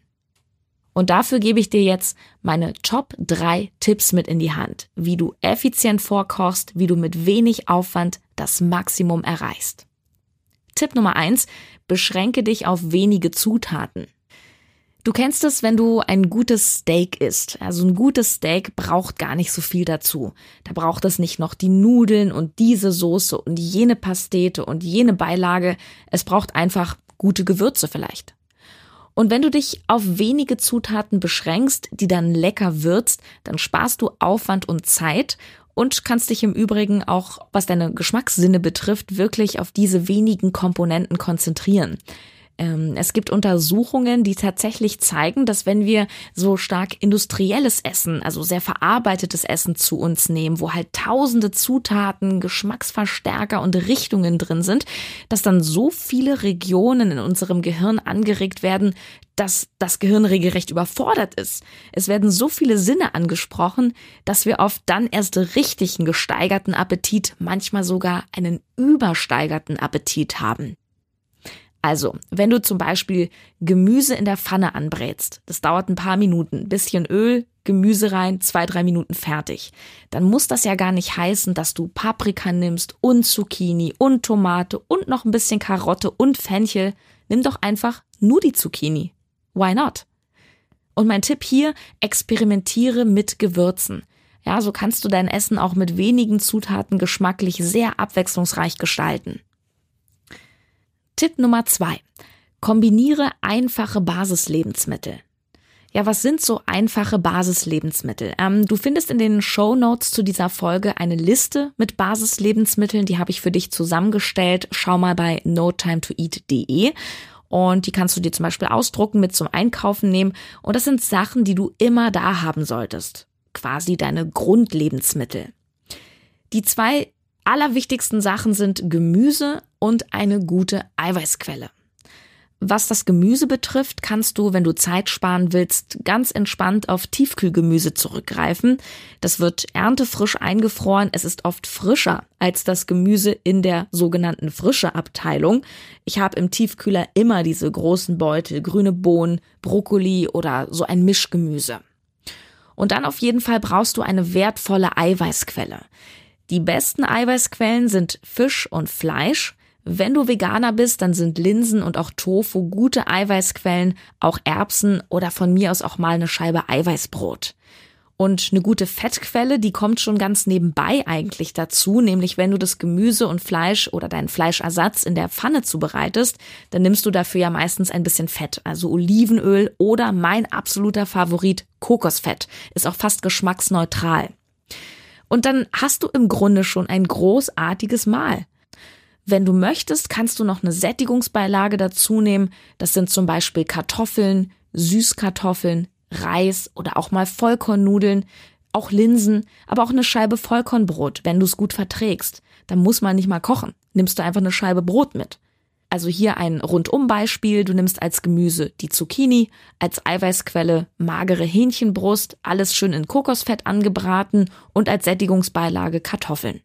Und 0.93 1.11
dafür 1.11 1.41
gebe 1.41 1.61
ich 1.61 1.69
dir 1.69 1.83
jetzt 1.83 2.17
meine 2.41 2.73
Top 2.73 3.15
3 3.19 3.71
Tipps 3.81 4.13
mit 4.13 4.27
in 4.29 4.39
die 4.39 4.53
Hand, 4.53 4.89
wie 4.95 5.19
du 5.19 5.35
effizient 5.43 6.01
vorkochst, 6.01 6.73
wie 6.75 6.87
du 6.87 6.97
mit 6.97 7.27
wenig 7.27 7.69
Aufwand 7.69 8.21
das 8.35 8.63
Maximum 8.63 9.23
erreichst. 9.23 9.87
Tipp 10.75 10.95
Nummer 10.95 11.15
1, 11.15 11.47
beschränke 11.87 12.43
dich 12.43 12.67
auf 12.67 12.81
wenige 12.93 13.31
Zutaten. 13.31 14.07
Du 15.07 15.13
kennst 15.13 15.45
es, 15.45 15.63
wenn 15.63 15.77
du 15.77 16.01
ein 16.01 16.31
gutes 16.31 16.79
Steak 16.79 17.21
isst. 17.21 17.63
Also 17.63 17.87
ein 17.87 17.95
gutes 17.95 18.33
Steak 18.33 18.75
braucht 18.75 19.21
gar 19.21 19.37
nicht 19.37 19.53
so 19.53 19.63
viel 19.63 19.85
dazu. 19.85 20.33
Da 20.65 20.73
braucht 20.73 21.05
es 21.05 21.21
nicht 21.21 21.39
noch 21.39 21.55
die 21.55 21.69
Nudeln 21.69 22.33
und 22.33 22.59
diese 22.59 22.91
Soße 22.91 23.41
und 23.41 23.57
jene 23.61 23.95
Pastete 23.95 24.65
und 24.65 24.83
jene 24.83 25.13
Beilage. 25.13 25.77
Es 26.11 26.25
braucht 26.25 26.57
einfach 26.57 26.97
gute 27.19 27.45
Gewürze 27.45 27.87
vielleicht. 27.87 28.35
Und 29.15 29.31
wenn 29.31 29.43
du 29.43 29.51
dich 29.53 29.81
auf 29.87 30.03
wenige 30.05 30.57
Zutaten 30.57 31.21
beschränkst, 31.21 31.89
die 31.93 32.09
dann 32.09 32.35
lecker 32.35 32.83
würzt, 32.83 33.23
dann 33.45 33.59
sparst 33.59 34.03
du 34.03 34.11
Aufwand 34.19 34.69
und 34.69 34.87
Zeit 34.87 35.39
und 35.75 36.05
kannst 36.05 36.31
dich 36.31 36.43
im 36.43 36.53
Übrigen 36.53 37.05
auch, 37.05 37.47
was 37.53 37.67
deine 37.67 37.93
Geschmackssinne 37.93 38.59
betrifft, 38.59 39.17
wirklich 39.17 39.61
auf 39.61 39.71
diese 39.71 40.09
wenigen 40.09 40.53
Komponenten 40.53 41.17
konzentrieren. 41.17 41.97
Ähm, 42.59 42.95
es 42.97 43.13
gibt 43.13 43.31
Untersuchungen, 43.31 44.25
die 44.25 44.35
tatsächlich 44.35 44.99
zeigen, 45.01 45.45
dass 45.45 45.67
wenn 45.67 45.85
wir 45.85 46.07
so 46.35 46.57
stark 46.57 47.03
industrielles 47.03 47.81
Essen, 47.83 48.23
also 48.23 48.43
sehr 48.43 48.61
verarbeitetes 48.61 49.45
Essen 49.45 49.75
zu 49.75 49.99
uns 49.99 50.29
nehmen, 50.29 50.61
wo 50.61 50.73
halt 50.73 50.93
tausende 50.93 51.51
Zutaten, 51.51 52.41
Geschmacksverstärker 52.41 53.61
und 53.61 53.77
Richtungen 53.77 54.39
drin 54.39 54.63
sind, 54.63 54.87
dass 55.29 55.43
dann 55.43 55.63
so 55.63 55.91
viele 55.91 56.43
Regionen 56.43 57.11
in 57.11 57.19
unserem 57.19 57.61
Gehirn 57.61 57.99
angeregt 57.99 58.63
werden, 58.63 58.95
dass 59.37 59.69
das 59.79 59.99
Gehirn 59.99 60.25
regelrecht 60.25 60.71
überfordert 60.71 61.39
ist. 61.39 61.63
Es 61.93 62.09
werden 62.09 62.31
so 62.31 62.49
viele 62.49 62.79
Sinne 62.79 63.15
angesprochen, 63.15 63.93
dass 64.25 64.47
wir 64.47 64.61
oft 64.61 64.81
dann 64.87 65.09
erst 65.09 65.37
richtig 65.57 65.99
einen 65.99 66.07
gesteigerten 66.07 66.73
Appetit, 66.73 67.37
manchmal 67.39 67.85
sogar 67.85 68.25
einen 68.33 68.61
übersteigerten 68.77 69.79
Appetit 69.79 70.41
haben. 70.41 70.77
Also, 71.87 72.17
wenn 72.31 72.51
du 72.51 72.61
zum 72.61 72.79
Beispiel 72.79 73.31
Gemüse 73.61 74.17
in 74.17 74.25
der 74.25 74.37
Pfanne 74.37 74.75
anbrätst, 74.75 75.41
das 75.47 75.61
dauert 75.61 75.89
ein 75.89 75.95
paar 75.95 76.17
Minuten, 76.17 76.69
bisschen 76.69 77.07
Öl, 77.07 77.47
Gemüse 77.63 78.11
rein, 78.11 78.41
zwei, 78.41 78.67
drei 78.67 78.83
Minuten 78.83 79.15
fertig. 79.15 79.71
Dann 80.11 80.25
muss 80.25 80.49
das 80.49 80.65
ja 80.65 80.75
gar 80.75 80.91
nicht 80.91 81.17
heißen, 81.17 81.55
dass 81.55 81.75
du 81.75 81.87
Paprika 81.87 82.51
nimmst 82.51 82.97
und 83.03 83.23
Zucchini 83.23 83.95
und 83.99 84.25
Tomate 84.25 84.81
und 84.81 85.07
noch 85.07 85.25
ein 85.25 85.31
bisschen 85.31 85.61
Karotte 85.61 86.11
und 86.11 86.39
Fenchel. 86.39 86.93
Nimm 87.29 87.45
doch 87.45 87.63
einfach 87.63 88.03
nur 88.19 88.41
die 88.41 88.53
Zucchini. 88.53 89.13
Why 89.55 89.73
not? 89.77 90.07
Und 90.97 91.07
mein 91.07 91.23
Tipp 91.23 91.45
hier, 91.45 91.73
experimentiere 92.01 93.05
mit 93.05 93.39
Gewürzen. 93.39 94.03
Ja, 94.45 94.61
so 94.61 94.73
kannst 94.73 95.05
du 95.05 95.09
dein 95.09 95.29
Essen 95.29 95.57
auch 95.57 95.77
mit 95.77 95.97
wenigen 95.97 96.41
Zutaten 96.41 96.99
geschmacklich 96.99 97.59
sehr 97.59 98.01
abwechslungsreich 98.01 98.77
gestalten. 98.77 99.39
Tipp 101.17 101.39
Nummer 101.39 101.65
zwei. 101.65 102.01
Kombiniere 102.61 103.31
einfache 103.41 104.03
Basislebensmittel. 104.03 105.15
Ja, 105.95 106.05
was 106.05 106.21
sind 106.21 106.43
so 106.43 106.61
einfache 106.67 107.19
Basislebensmittel? 107.19 108.35
Ähm, 108.37 108.67
du 108.67 108.77
findest 108.77 109.11
in 109.11 109.17
den 109.17 109.41
Show 109.41 109.75
Notes 109.75 110.11
zu 110.11 110.23
dieser 110.23 110.51
Folge 110.51 110.99
eine 110.99 111.15
Liste 111.15 111.73
mit 111.79 111.97
Basislebensmitteln, 111.97 113.07
die 113.07 113.17
habe 113.17 113.31
ich 113.31 113.41
für 113.41 113.51
dich 113.51 113.71
zusammengestellt. 113.71 114.69
Schau 114.73 114.99
mal 114.99 115.15
bei 115.15 115.41
notimetoeat.de 115.45 116.93
und 117.49 117.87
die 117.87 117.93
kannst 117.93 118.15
du 118.19 118.21
dir 118.21 118.33
zum 118.33 118.43
Beispiel 118.43 118.69
ausdrucken, 118.69 119.19
mit 119.19 119.35
zum 119.35 119.49
Einkaufen 119.51 120.11
nehmen. 120.11 120.35
Und 120.61 120.77
das 120.77 120.85
sind 120.85 121.03
Sachen, 121.03 121.45
die 121.45 121.55
du 121.55 121.73
immer 121.79 122.11
da 122.11 122.43
haben 122.43 122.67
solltest. 122.67 123.27
Quasi 123.55 123.97
deine 123.97 124.29
Grundlebensmittel. 124.29 125.55
Die 126.53 126.61
zwei 126.61 127.11
allerwichtigsten 127.45 128.21
Sachen 128.21 128.53
sind 128.53 128.91
Gemüse 128.91 129.63
und 129.87 130.13
eine 130.13 130.41
gute 130.41 130.83
Eiweißquelle. 130.97 131.71
Was 132.59 132.89
das 132.89 133.05
Gemüse 133.05 133.47
betrifft, 133.47 134.03
kannst 134.03 134.37
du, 134.37 134.53
wenn 134.53 134.65
du 134.65 134.75
Zeit 134.75 135.09
sparen 135.09 135.53
willst, 135.53 135.99
ganz 136.03 136.33
entspannt 136.33 136.89
auf 136.89 137.07
Tiefkühlgemüse 137.07 137.95
zurückgreifen. 137.95 138.79
Das 139.21 139.39
wird 139.39 139.67
erntefrisch 139.75 140.35
eingefroren. 140.41 141.11
Es 141.13 141.25
ist 141.25 141.45
oft 141.45 141.69
frischer 141.69 142.25
als 142.41 142.65
das 142.65 142.89
Gemüse 142.89 143.31
in 143.31 143.63
der 143.63 143.87
sogenannten 143.93 144.51
frische 144.51 144.97
Abteilung. 144.97 145.63
Ich 146.05 146.19
habe 146.19 146.37
im 146.37 146.51
Tiefkühler 146.51 147.07
immer 147.15 147.45
diese 147.45 147.71
großen 147.71 148.19
Beutel, 148.19 148.63
grüne 148.63 148.93
Bohnen, 148.93 149.41
Brokkoli 149.63 150.27
oder 150.27 150.67
so 150.69 150.85
ein 150.85 151.05
Mischgemüse. 151.05 151.79
Und 152.75 152.91
dann 152.91 153.05
auf 153.05 153.19
jeden 153.19 153.41
Fall 153.41 153.61
brauchst 153.61 153.99
du 153.99 154.03
eine 154.03 154.35
wertvolle 154.35 154.97
Eiweißquelle. 154.97 155.79
Die 156.51 156.61
besten 156.61 157.05
Eiweißquellen 157.05 157.89
sind 157.89 158.19
Fisch 158.25 158.67
und 158.71 158.89
Fleisch. 158.89 159.56
Wenn 159.89 160.15
du 160.15 160.27
Veganer 160.27 160.73
bist, 160.73 161.01
dann 161.01 161.15
sind 161.15 161.39
Linsen 161.39 161.81
und 161.81 161.97
auch 161.97 162.11
Tofu 162.17 162.69
gute 162.69 163.07
Eiweißquellen, 163.07 163.95
auch 164.19 164.41
Erbsen 164.43 165.01
oder 165.11 165.31
von 165.31 165.55
mir 165.55 165.71
aus 165.71 165.81
auch 165.81 165.97
mal 165.97 166.17
eine 166.17 166.27
Scheibe 166.27 166.69
Eiweißbrot. 166.69 167.55
Und 168.17 168.49
eine 168.51 168.63
gute 168.63 168.89
Fettquelle, 168.89 169.61
die 169.61 169.71
kommt 169.71 170.01
schon 170.01 170.19
ganz 170.19 170.49
nebenbei 170.49 171.05
eigentlich 171.07 171.53
dazu, 171.53 172.01
nämlich 172.01 172.37
wenn 172.37 172.51
du 172.51 172.59
das 172.59 172.79
Gemüse 172.79 173.29
und 173.29 173.41
Fleisch 173.41 173.89
oder 173.93 174.09
deinen 174.09 174.27
Fleischersatz 174.27 175.05
in 175.05 175.15
der 175.15 175.29
Pfanne 175.29 175.63
zubereitest, 175.63 176.37
dann 176.71 176.83
nimmst 176.83 177.07
du 177.07 177.13
dafür 177.13 177.43
ja 177.43 177.51
meistens 177.51 177.93
ein 177.93 178.03
bisschen 178.03 178.27
Fett, 178.27 178.61
also 178.65 178.91
Olivenöl 178.91 179.73
oder 179.79 180.11
mein 180.11 180.51
absoluter 180.51 181.07
Favorit 181.07 181.65
Kokosfett, 181.79 182.49
ist 182.75 182.89
auch 182.89 182.97
fast 182.97 183.23
geschmacksneutral. 183.23 184.31
Und 185.29 185.45
dann 185.45 185.69
hast 185.73 186.03
du 186.03 186.09
im 186.09 186.27
Grunde 186.27 186.65
schon 186.65 186.89
ein 186.89 187.05
großartiges 187.05 188.07
Mahl. 188.07 188.47
Wenn 189.29 189.45
du 189.45 189.53
möchtest, 189.53 190.09
kannst 190.09 190.39
du 190.39 190.45
noch 190.45 190.63
eine 190.63 190.71
Sättigungsbeilage 190.71 191.77
dazu 191.77 192.21
nehmen. 192.21 192.51
Das 192.79 192.95
sind 192.95 193.11
zum 193.11 193.27
Beispiel 193.27 193.65
Kartoffeln, 193.65 194.53
Süßkartoffeln, 194.73 195.89
Reis 196.13 196.71
oder 196.75 196.97
auch 196.97 197.11
mal 197.11 197.27
Vollkornnudeln, 197.27 198.25
auch 198.73 198.93
Linsen, 198.93 199.45
aber 199.67 199.83
auch 199.83 199.91
eine 199.91 200.05
Scheibe 200.05 200.37
Vollkornbrot, 200.37 201.23
wenn 201.25 201.41
du 201.41 201.47
es 201.47 201.57
gut 201.57 201.73
verträgst. 201.73 202.43
Dann 202.69 202.79
muss 202.79 203.03
man 203.03 203.17
nicht 203.17 203.27
mal 203.27 203.41
kochen. 203.41 203.75
Nimmst 203.95 204.19
du 204.19 204.23
einfach 204.23 204.41
eine 204.41 204.53
Scheibe 204.53 204.83
Brot 204.83 205.17
mit. 205.17 205.41
Also 205.91 206.09
hier 206.09 206.37
ein 206.37 206.61
Rundumbeispiel. 206.61 207.65
Du 207.65 207.73
nimmst 207.73 208.03
als 208.03 208.23
Gemüse 208.23 208.71
die 208.81 208.89
Zucchini, 208.89 209.51
als 209.81 210.05
Eiweißquelle 210.07 210.87
magere 210.99 211.45
Hähnchenbrust, 211.45 212.39
alles 212.43 212.75
schön 212.75 212.93
in 212.93 213.09
Kokosfett 213.09 213.67
angebraten 213.67 214.51
und 214.73 214.89
als 214.89 215.05
Sättigungsbeilage 215.05 216.01
Kartoffeln. 216.01 216.61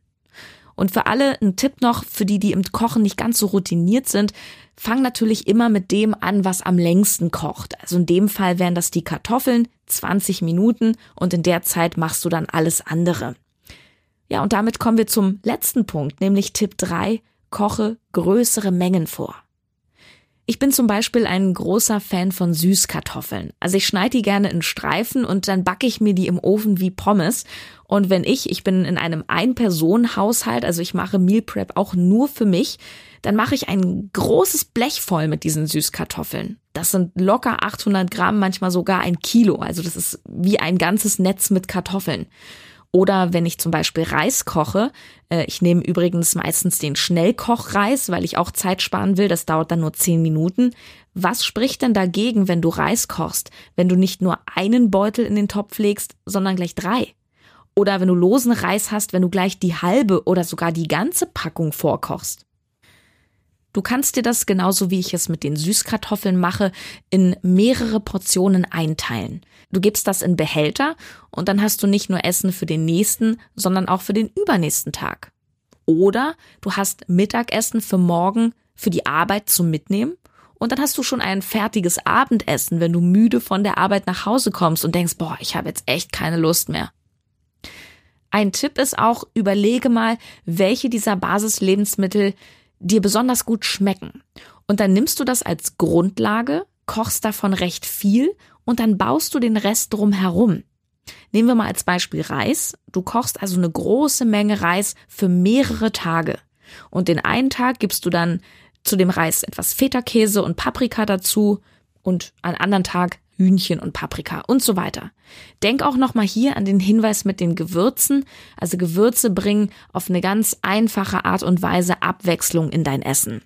Und 0.76 0.92
für 0.92 1.06
alle 1.06 1.40
ein 1.42 1.56
Tipp 1.56 1.82
noch, 1.82 2.04
für 2.04 2.26
die, 2.26 2.40
die 2.40 2.52
im 2.52 2.64
Kochen 2.64 3.02
nicht 3.02 3.18
ganz 3.18 3.38
so 3.38 3.48
routiniert 3.48 4.08
sind, 4.08 4.34
fang 4.76 5.02
natürlich 5.02 5.48
immer 5.48 5.70
mit 5.70 5.92
dem 5.92 6.16
an, 6.20 6.44
was 6.46 6.62
am 6.62 6.78
längsten 6.78 7.32
kocht. 7.32 7.80
Also 7.82 7.98
in 7.98 8.06
dem 8.06 8.30
Fall 8.30 8.60
wären 8.60 8.76
das 8.76 8.92
die 8.92 9.04
Kartoffeln, 9.04 9.68
20 9.88 10.42
Minuten 10.42 10.98
und 11.16 11.34
in 11.34 11.44
der 11.44 11.62
Zeit 11.62 11.98
machst 11.98 12.26
du 12.26 12.30
dann 12.30 12.48
alles 12.48 12.86
andere. 12.86 13.36
Ja, 14.30 14.42
und 14.42 14.54
damit 14.54 14.80
kommen 14.80 14.98
wir 14.98 15.08
zum 15.08 15.40
letzten 15.44 15.86
Punkt, 15.86 16.22
nämlich 16.22 16.54
Tipp 16.54 16.78
3, 16.78 17.22
koche 17.50 17.98
größere 18.14 18.72
Mengen 18.72 19.06
vor. 19.06 19.36
Ich 20.46 20.60
bin 20.60 20.72
zum 20.72 20.88
Beispiel 20.88 21.28
ein 21.28 21.54
großer 21.54 22.00
Fan 22.00 22.32
von 22.32 22.54
Süßkartoffeln. 22.54 23.54
Also 23.60 23.78
ich 23.78 23.86
schneide 23.86 24.18
die 24.18 24.22
gerne 24.22 24.50
in 24.50 24.62
Streifen 24.62 25.24
und 25.24 25.48
dann 25.48 25.64
backe 25.64 25.86
ich 25.86 26.02
mir 26.02 26.14
die 26.14 26.28
im 26.28 26.40
Ofen 26.40 26.80
wie 26.80 26.92
Pommes. 26.92 27.46
Und 27.88 28.10
wenn 28.10 28.24
ich, 28.24 28.50
ich 28.50 28.64
bin 28.64 28.84
in 28.84 28.98
einem 28.98 29.24
Ein-Personen-Haushalt, 29.28 30.66
also 30.66 30.82
ich 30.82 30.94
mache 30.94 31.20
Meal 31.20 31.42
Prep 31.42 31.74
auch 31.76 31.94
nur 31.94 32.28
für 32.28 32.46
mich, 32.46 32.80
dann 33.22 33.36
mache 33.36 33.54
ich 33.54 33.70
ein 33.70 34.10
großes 34.14 34.66
Blech 34.66 35.02
voll 35.02 35.28
mit 35.28 35.44
diesen 35.44 35.68
Süßkartoffeln. 35.68 36.58
Das 36.74 36.92
sind 36.92 37.12
locker 37.20 37.64
800 37.64 38.10
Gramm, 38.10 38.40
manchmal 38.40 38.72
sogar 38.72 39.02
ein 39.02 39.20
Kilo. 39.20 39.58
Also 39.58 39.84
das 39.84 39.96
ist 39.96 40.22
wie 40.28 40.60
ein 40.60 40.78
ganzes 40.78 41.20
Netz 41.20 41.52
mit 41.52 41.68
Kartoffeln. 41.68 42.26
Oder 42.94 43.32
wenn 43.32 43.46
ich 43.46 43.58
zum 43.58 43.72
Beispiel 43.72 44.04
Reis 44.04 44.44
koche, 44.44 44.92
äh, 45.30 45.46
ich 45.46 45.62
nehme 45.62 45.82
übrigens 45.82 46.36
meistens 46.36 46.78
den 46.78 46.98
Schnellkochreis, 46.98 48.10
weil 48.10 48.26
ich 48.26 48.38
auch 48.38 48.52
Zeit 48.52 48.82
sparen 48.82 49.18
will, 49.18 49.30
das 49.30 49.46
dauert 49.46 49.72
dann 49.72 49.80
nur 49.80 49.94
zehn 49.94 50.22
Minuten. 50.22 50.76
Was 51.14 51.46
spricht 51.46 51.82
denn 51.82 51.94
dagegen, 51.94 52.50
wenn 52.50 52.62
du 52.62 52.70
Reis 52.70 53.08
kochst, 53.08 53.50
wenn 53.78 53.88
du 53.88 53.96
nicht 53.96 54.22
nur 54.22 54.40
einen 54.54 54.92
Beutel 54.92 55.26
in 55.26 55.36
den 55.36 55.48
Topf 55.48 55.78
legst, 55.80 56.16
sondern 56.26 56.58
gleich 56.58 56.76
drei? 56.76 57.08
Oder 57.76 58.02
wenn 58.02 58.10
du 58.10 58.16
losen 58.16 58.52
Reis 58.52 58.92
hast, 58.92 59.14
wenn 59.14 59.22
du 59.22 59.30
gleich 59.30 59.58
die 59.58 59.76
halbe 59.76 60.26
oder 60.26 60.44
sogar 60.44 60.74
die 60.74 60.90
ganze 60.90 61.26
Packung 61.26 61.72
vorkochst? 61.72 62.46
Du 63.74 63.82
kannst 63.82 64.16
dir 64.16 64.24
das 64.24 64.46
genauso 64.46 64.90
wie 64.90 65.00
ich 65.00 65.14
es 65.14 65.30
mit 65.30 65.44
den 65.44 65.56
Süßkartoffeln 65.56 66.38
mache, 66.38 66.72
in 67.10 67.36
mehrere 67.42 68.00
Portionen 68.00 68.66
einteilen. 68.66 69.42
Du 69.72 69.80
gibst 69.80 70.08
das 70.08 70.22
in 70.22 70.36
Behälter 70.36 70.96
und 71.30 71.48
dann 71.48 71.62
hast 71.62 71.82
du 71.82 71.88
nicht 71.88 72.10
nur 72.10 72.26
Essen 72.26 72.52
für 72.52 72.66
den 72.66 72.84
nächsten, 72.84 73.40
sondern 73.56 73.88
auch 73.88 74.02
für 74.02 74.14
den 74.14 74.30
übernächsten 74.30 74.92
Tag. 74.92 75.32
Oder 75.86 76.36
du 76.60 76.74
hast 76.74 77.08
Mittagessen 77.08 77.82
für 77.82 77.98
morgen 77.98 78.54
für 78.76 78.90
die 78.90 79.06
Arbeit 79.06 79.50
zum 79.50 79.70
Mitnehmen 79.70 80.18
und 80.56 80.72
dann 80.72 80.80
hast 80.80 80.98
du 80.98 81.04
schon 81.04 81.22
ein 81.22 81.42
fertiges 81.42 82.06
Abendessen, 82.06 82.80
wenn 82.80 82.94
du 82.94 83.02
müde 83.02 83.42
von 83.42 83.64
der 83.64 83.78
Arbeit 83.78 84.06
nach 84.06 84.26
Hause 84.26 84.52
kommst 84.52 84.86
und 84.86 84.94
denkst, 84.94 85.18
boah, 85.18 85.38
ich 85.40 85.56
habe 85.56 85.70
jetzt 85.70 85.84
echt 85.88 86.12
keine 86.12 86.38
Lust 86.38 86.70
mehr. 86.70 86.92
Ein 88.30 88.52
Tipp 88.52 88.78
ist 88.78 88.98
auch, 88.98 89.24
überlege 89.34 89.90
mal, 89.90 90.18
welche 90.46 90.90
dieser 90.90 91.16
Basislebensmittel 91.16 92.34
dir 92.82 93.02
besonders 93.02 93.46
gut 93.46 93.66
schmecken. 93.66 94.24
Und 94.68 94.80
dann 94.80 94.94
nimmst 94.94 95.20
du 95.20 95.24
das 95.24 95.44
als 95.44 95.78
Grundlage, 95.78 96.66
kochst 96.86 97.24
davon 97.24 97.54
recht 97.54 97.86
viel 97.86 98.36
und 98.66 98.80
dann 98.80 98.98
baust 98.98 99.34
du 99.34 99.40
den 99.40 99.58
Rest 99.58 99.94
drum 99.94 100.12
herum. 100.12 100.64
Nehmen 101.32 101.48
wir 101.48 101.56
mal 101.56 101.68
als 101.68 101.84
Beispiel 101.84 102.22
Reis. 102.22 102.74
Du 102.92 103.02
kochst 103.02 103.42
also 103.42 103.58
eine 103.58 103.70
große 103.70 104.26
Menge 104.26 104.62
Reis 104.62 104.96
für 105.08 105.30
mehrere 105.30 105.92
Tage. 105.92 106.38
Und 106.90 107.08
den 107.08 107.20
einen 107.20 107.50
Tag 107.50 107.80
gibst 107.80 108.06
du 108.06 108.10
dann 108.10 108.42
zu 108.84 108.96
dem 108.96 109.10
Reis 109.10 109.44
etwas 109.44 109.74
Feta-Käse 109.74 110.44
und 110.44 110.58
Paprika 110.58 111.06
dazu 111.06 111.62
und 112.02 112.34
einen 112.42 112.58
anderen 112.58 112.84
Tag 112.84 113.20
Hühnchen 113.38 113.80
und 113.80 113.94
Paprika 113.94 114.44
und 114.48 114.62
so 114.62 114.76
weiter. 114.76 115.12
Denk 115.64 115.82
auch 115.82 115.96
nochmal 115.96 116.28
hier 116.28 116.58
an 116.58 116.66
den 116.66 116.80
Hinweis 116.80 117.26
mit 117.26 117.40
den 117.40 117.56
Gewürzen. 117.56 118.26
Also 118.58 118.78
Gewürze 118.78 119.30
bringen 119.30 119.72
auf 119.94 120.10
eine 120.10 120.22
ganz 120.22 120.58
einfache 120.62 121.26
Art 121.26 121.44
und 121.44 121.62
Weise 121.62 122.02
Abwechslung 122.02 122.70
in 122.70 122.84
dein 122.84 123.02
Essen. 123.02 123.42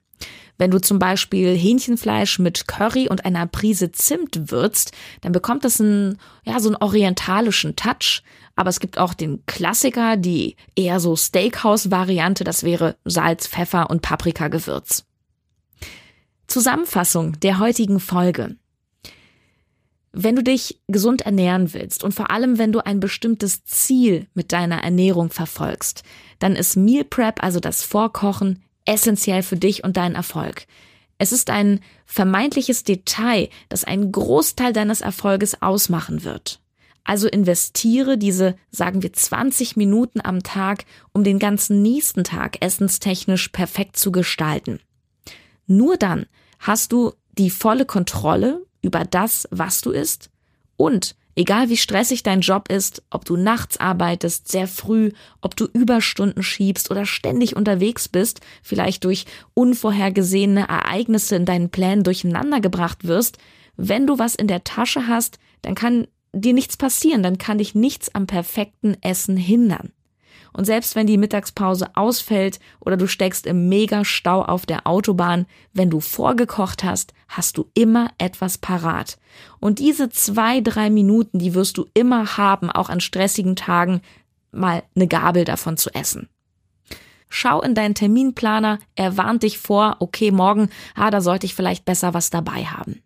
Wenn 0.58 0.72
du 0.72 0.80
zum 0.80 1.00
Beispiel 1.00 1.56
Hähnchenfleisch 1.56 2.40
mit 2.40 2.68
Curry 2.68 3.10
und 3.10 3.26
einer 3.26 3.46
Prise 3.46 3.92
Zimt 3.92 4.52
würzt, 4.52 4.94
dann 5.22 5.34
bekommt 5.34 5.66
es 5.66 5.82
einen, 5.82 6.18
ja, 6.46 6.60
so 6.60 6.70
einen 6.70 6.78
orientalischen 6.78 7.76
Touch. 7.76 8.24
Aber 8.56 8.70
es 8.70 8.80
gibt 8.80 8.98
auch 8.98 9.14
den 9.14 9.46
Klassiker, 9.48 10.16
die 10.16 10.56
eher 10.76 11.02
so 11.02 11.16
Steakhouse-Variante, 11.18 12.46
das 12.46 12.64
wäre 12.64 12.96
Salz, 13.04 13.48
Pfeffer 13.48 13.90
und 13.90 14.02
Paprikagewürz. 14.02 15.06
Zusammenfassung 16.48 17.38
der 17.42 17.60
heutigen 17.60 18.00
Folge. 18.00 18.56
Wenn 20.18 20.38
du 20.38 20.44
dich 20.44 20.80
gesund 20.88 21.24
ernähren 21.24 21.74
willst 21.74 22.02
und 22.02 22.14
vor 22.14 22.32
allem, 22.32 22.58
wenn 22.58 22.72
du 22.72 22.80
ein 22.80 23.02
bestimmtes 23.02 23.66
Ziel 23.66 24.28
mit 24.34 24.54
deiner 24.54 24.82
Ernährung 24.82 25.30
verfolgst, 25.30 26.04
dann 26.40 26.56
ist 26.56 26.78
Meal 26.78 27.04
Prep, 27.04 27.44
also 27.44 27.60
das 27.60 27.84
Vorkochen, 27.84 28.64
essentiell 28.86 29.44
für 29.44 29.58
dich 29.58 29.84
und 29.84 29.98
deinen 29.98 30.16
Erfolg. 30.16 30.68
Es 31.18 31.34
ist 31.34 31.50
ein 31.50 31.82
vermeintliches 32.06 32.86
Detail, 32.86 33.50
das 33.68 33.84
einen 33.84 34.14
Großteil 34.14 34.72
deines 34.72 35.02
Erfolges 35.02 35.62
ausmachen 35.62 36.24
wird. 36.24 36.62
Also 37.04 37.28
investiere 37.28 38.18
diese, 38.18 38.56
sagen 38.72 39.04
wir, 39.04 39.12
20 39.12 39.76
Minuten 39.76 40.22
am 40.24 40.44
Tag, 40.44 40.86
um 41.12 41.26
den 41.26 41.40
ganzen 41.40 41.82
nächsten 41.82 42.24
Tag 42.24 42.64
essenstechnisch 42.64 43.50
perfekt 43.50 43.98
zu 43.98 44.14
gestalten. 44.14 44.80
Nur 45.68 45.98
dann 45.98 46.26
hast 46.60 46.94
du 46.94 47.12
die 47.38 47.50
volle 47.50 47.86
Kontrolle 47.86 48.66
über 48.86 49.04
das, 49.04 49.48
was 49.52 49.82
du 49.82 49.92
isst 49.92 50.30
und 50.78 51.16
egal 51.36 51.70
wie 51.70 51.78
stressig 51.78 52.24
dein 52.24 52.42
Job 52.42 52.70
ist, 52.70 53.04
ob 53.10 53.26
du 53.26 53.36
nachts 53.36 53.78
arbeitest, 53.78 54.50
sehr 54.50 54.68
früh, 54.68 55.12
ob 55.42 55.56
du 55.56 55.66
Überstunden 55.66 56.44
schiebst 56.44 56.92
oder 56.92 57.06
ständig 57.06 57.56
unterwegs 57.56 58.08
bist, 58.08 58.42
vielleicht 58.64 59.04
durch 59.04 59.26
unvorhergesehene 59.54 60.68
Ereignisse 60.68 61.36
in 61.36 61.46
deinen 61.46 61.70
Plänen 61.70 62.04
durcheinandergebracht 62.04 63.06
wirst, 63.06 63.38
wenn 63.78 64.08
du 64.08 64.18
was 64.18 64.36
in 64.36 64.48
der 64.48 64.64
Tasche 64.64 65.08
hast, 65.08 65.38
dann 65.62 65.76
kann 65.76 66.08
dir 66.34 66.54
nichts 66.54 66.78
passieren, 66.78 67.24
dann 67.24 67.38
kann 67.38 67.58
dich 67.58 67.76
nichts 67.76 68.14
am 68.14 68.28
perfekten 68.28 68.96
Essen 69.02 69.38
hindern. 69.38 69.92
Und 70.56 70.64
selbst 70.64 70.96
wenn 70.96 71.06
die 71.06 71.18
Mittagspause 71.18 71.98
ausfällt 71.98 72.62
oder 72.80 72.96
du 72.96 73.08
steckst 73.08 73.46
im 73.46 73.68
Megastau 73.68 74.42
auf 74.42 74.66
der 74.66 74.88
Autobahn, 74.88 75.48
wenn 75.74 75.90
du 75.90 76.00
vorgekocht 76.00 76.86
hast, 76.86 77.14
hast 77.28 77.58
du 77.58 77.70
immer 77.74 78.12
etwas 78.20 78.58
parat. 78.58 79.18
Und 79.60 79.80
diese 79.80 80.08
zwei, 80.08 80.62
drei 80.62 80.90
Minuten, 80.90 81.40
die 81.40 81.56
wirst 81.56 81.78
du 81.78 81.88
immer 81.94 82.38
haben, 82.38 82.72
auch 82.72 82.88
an 82.88 83.02
stressigen 83.02 83.58
Tagen, 83.58 84.00
mal 84.54 84.84
eine 84.96 85.10
Gabel 85.10 85.44
davon 85.44 85.76
zu 85.76 85.94
essen. 85.94 86.30
Schau 87.28 87.62
in 87.62 87.76
deinen 87.76 87.96
Terminplaner, 87.96 88.80
er 88.96 89.18
warnt 89.18 89.44
dich 89.44 89.58
vor, 89.58 89.98
okay, 90.00 90.32
morgen, 90.32 90.70
ah, 90.96 91.12
da 91.12 91.20
sollte 91.20 91.46
ich 91.48 91.54
vielleicht 91.54 91.84
besser 91.84 92.14
was 92.14 92.30
dabei 92.30 92.64
haben. 92.64 93.02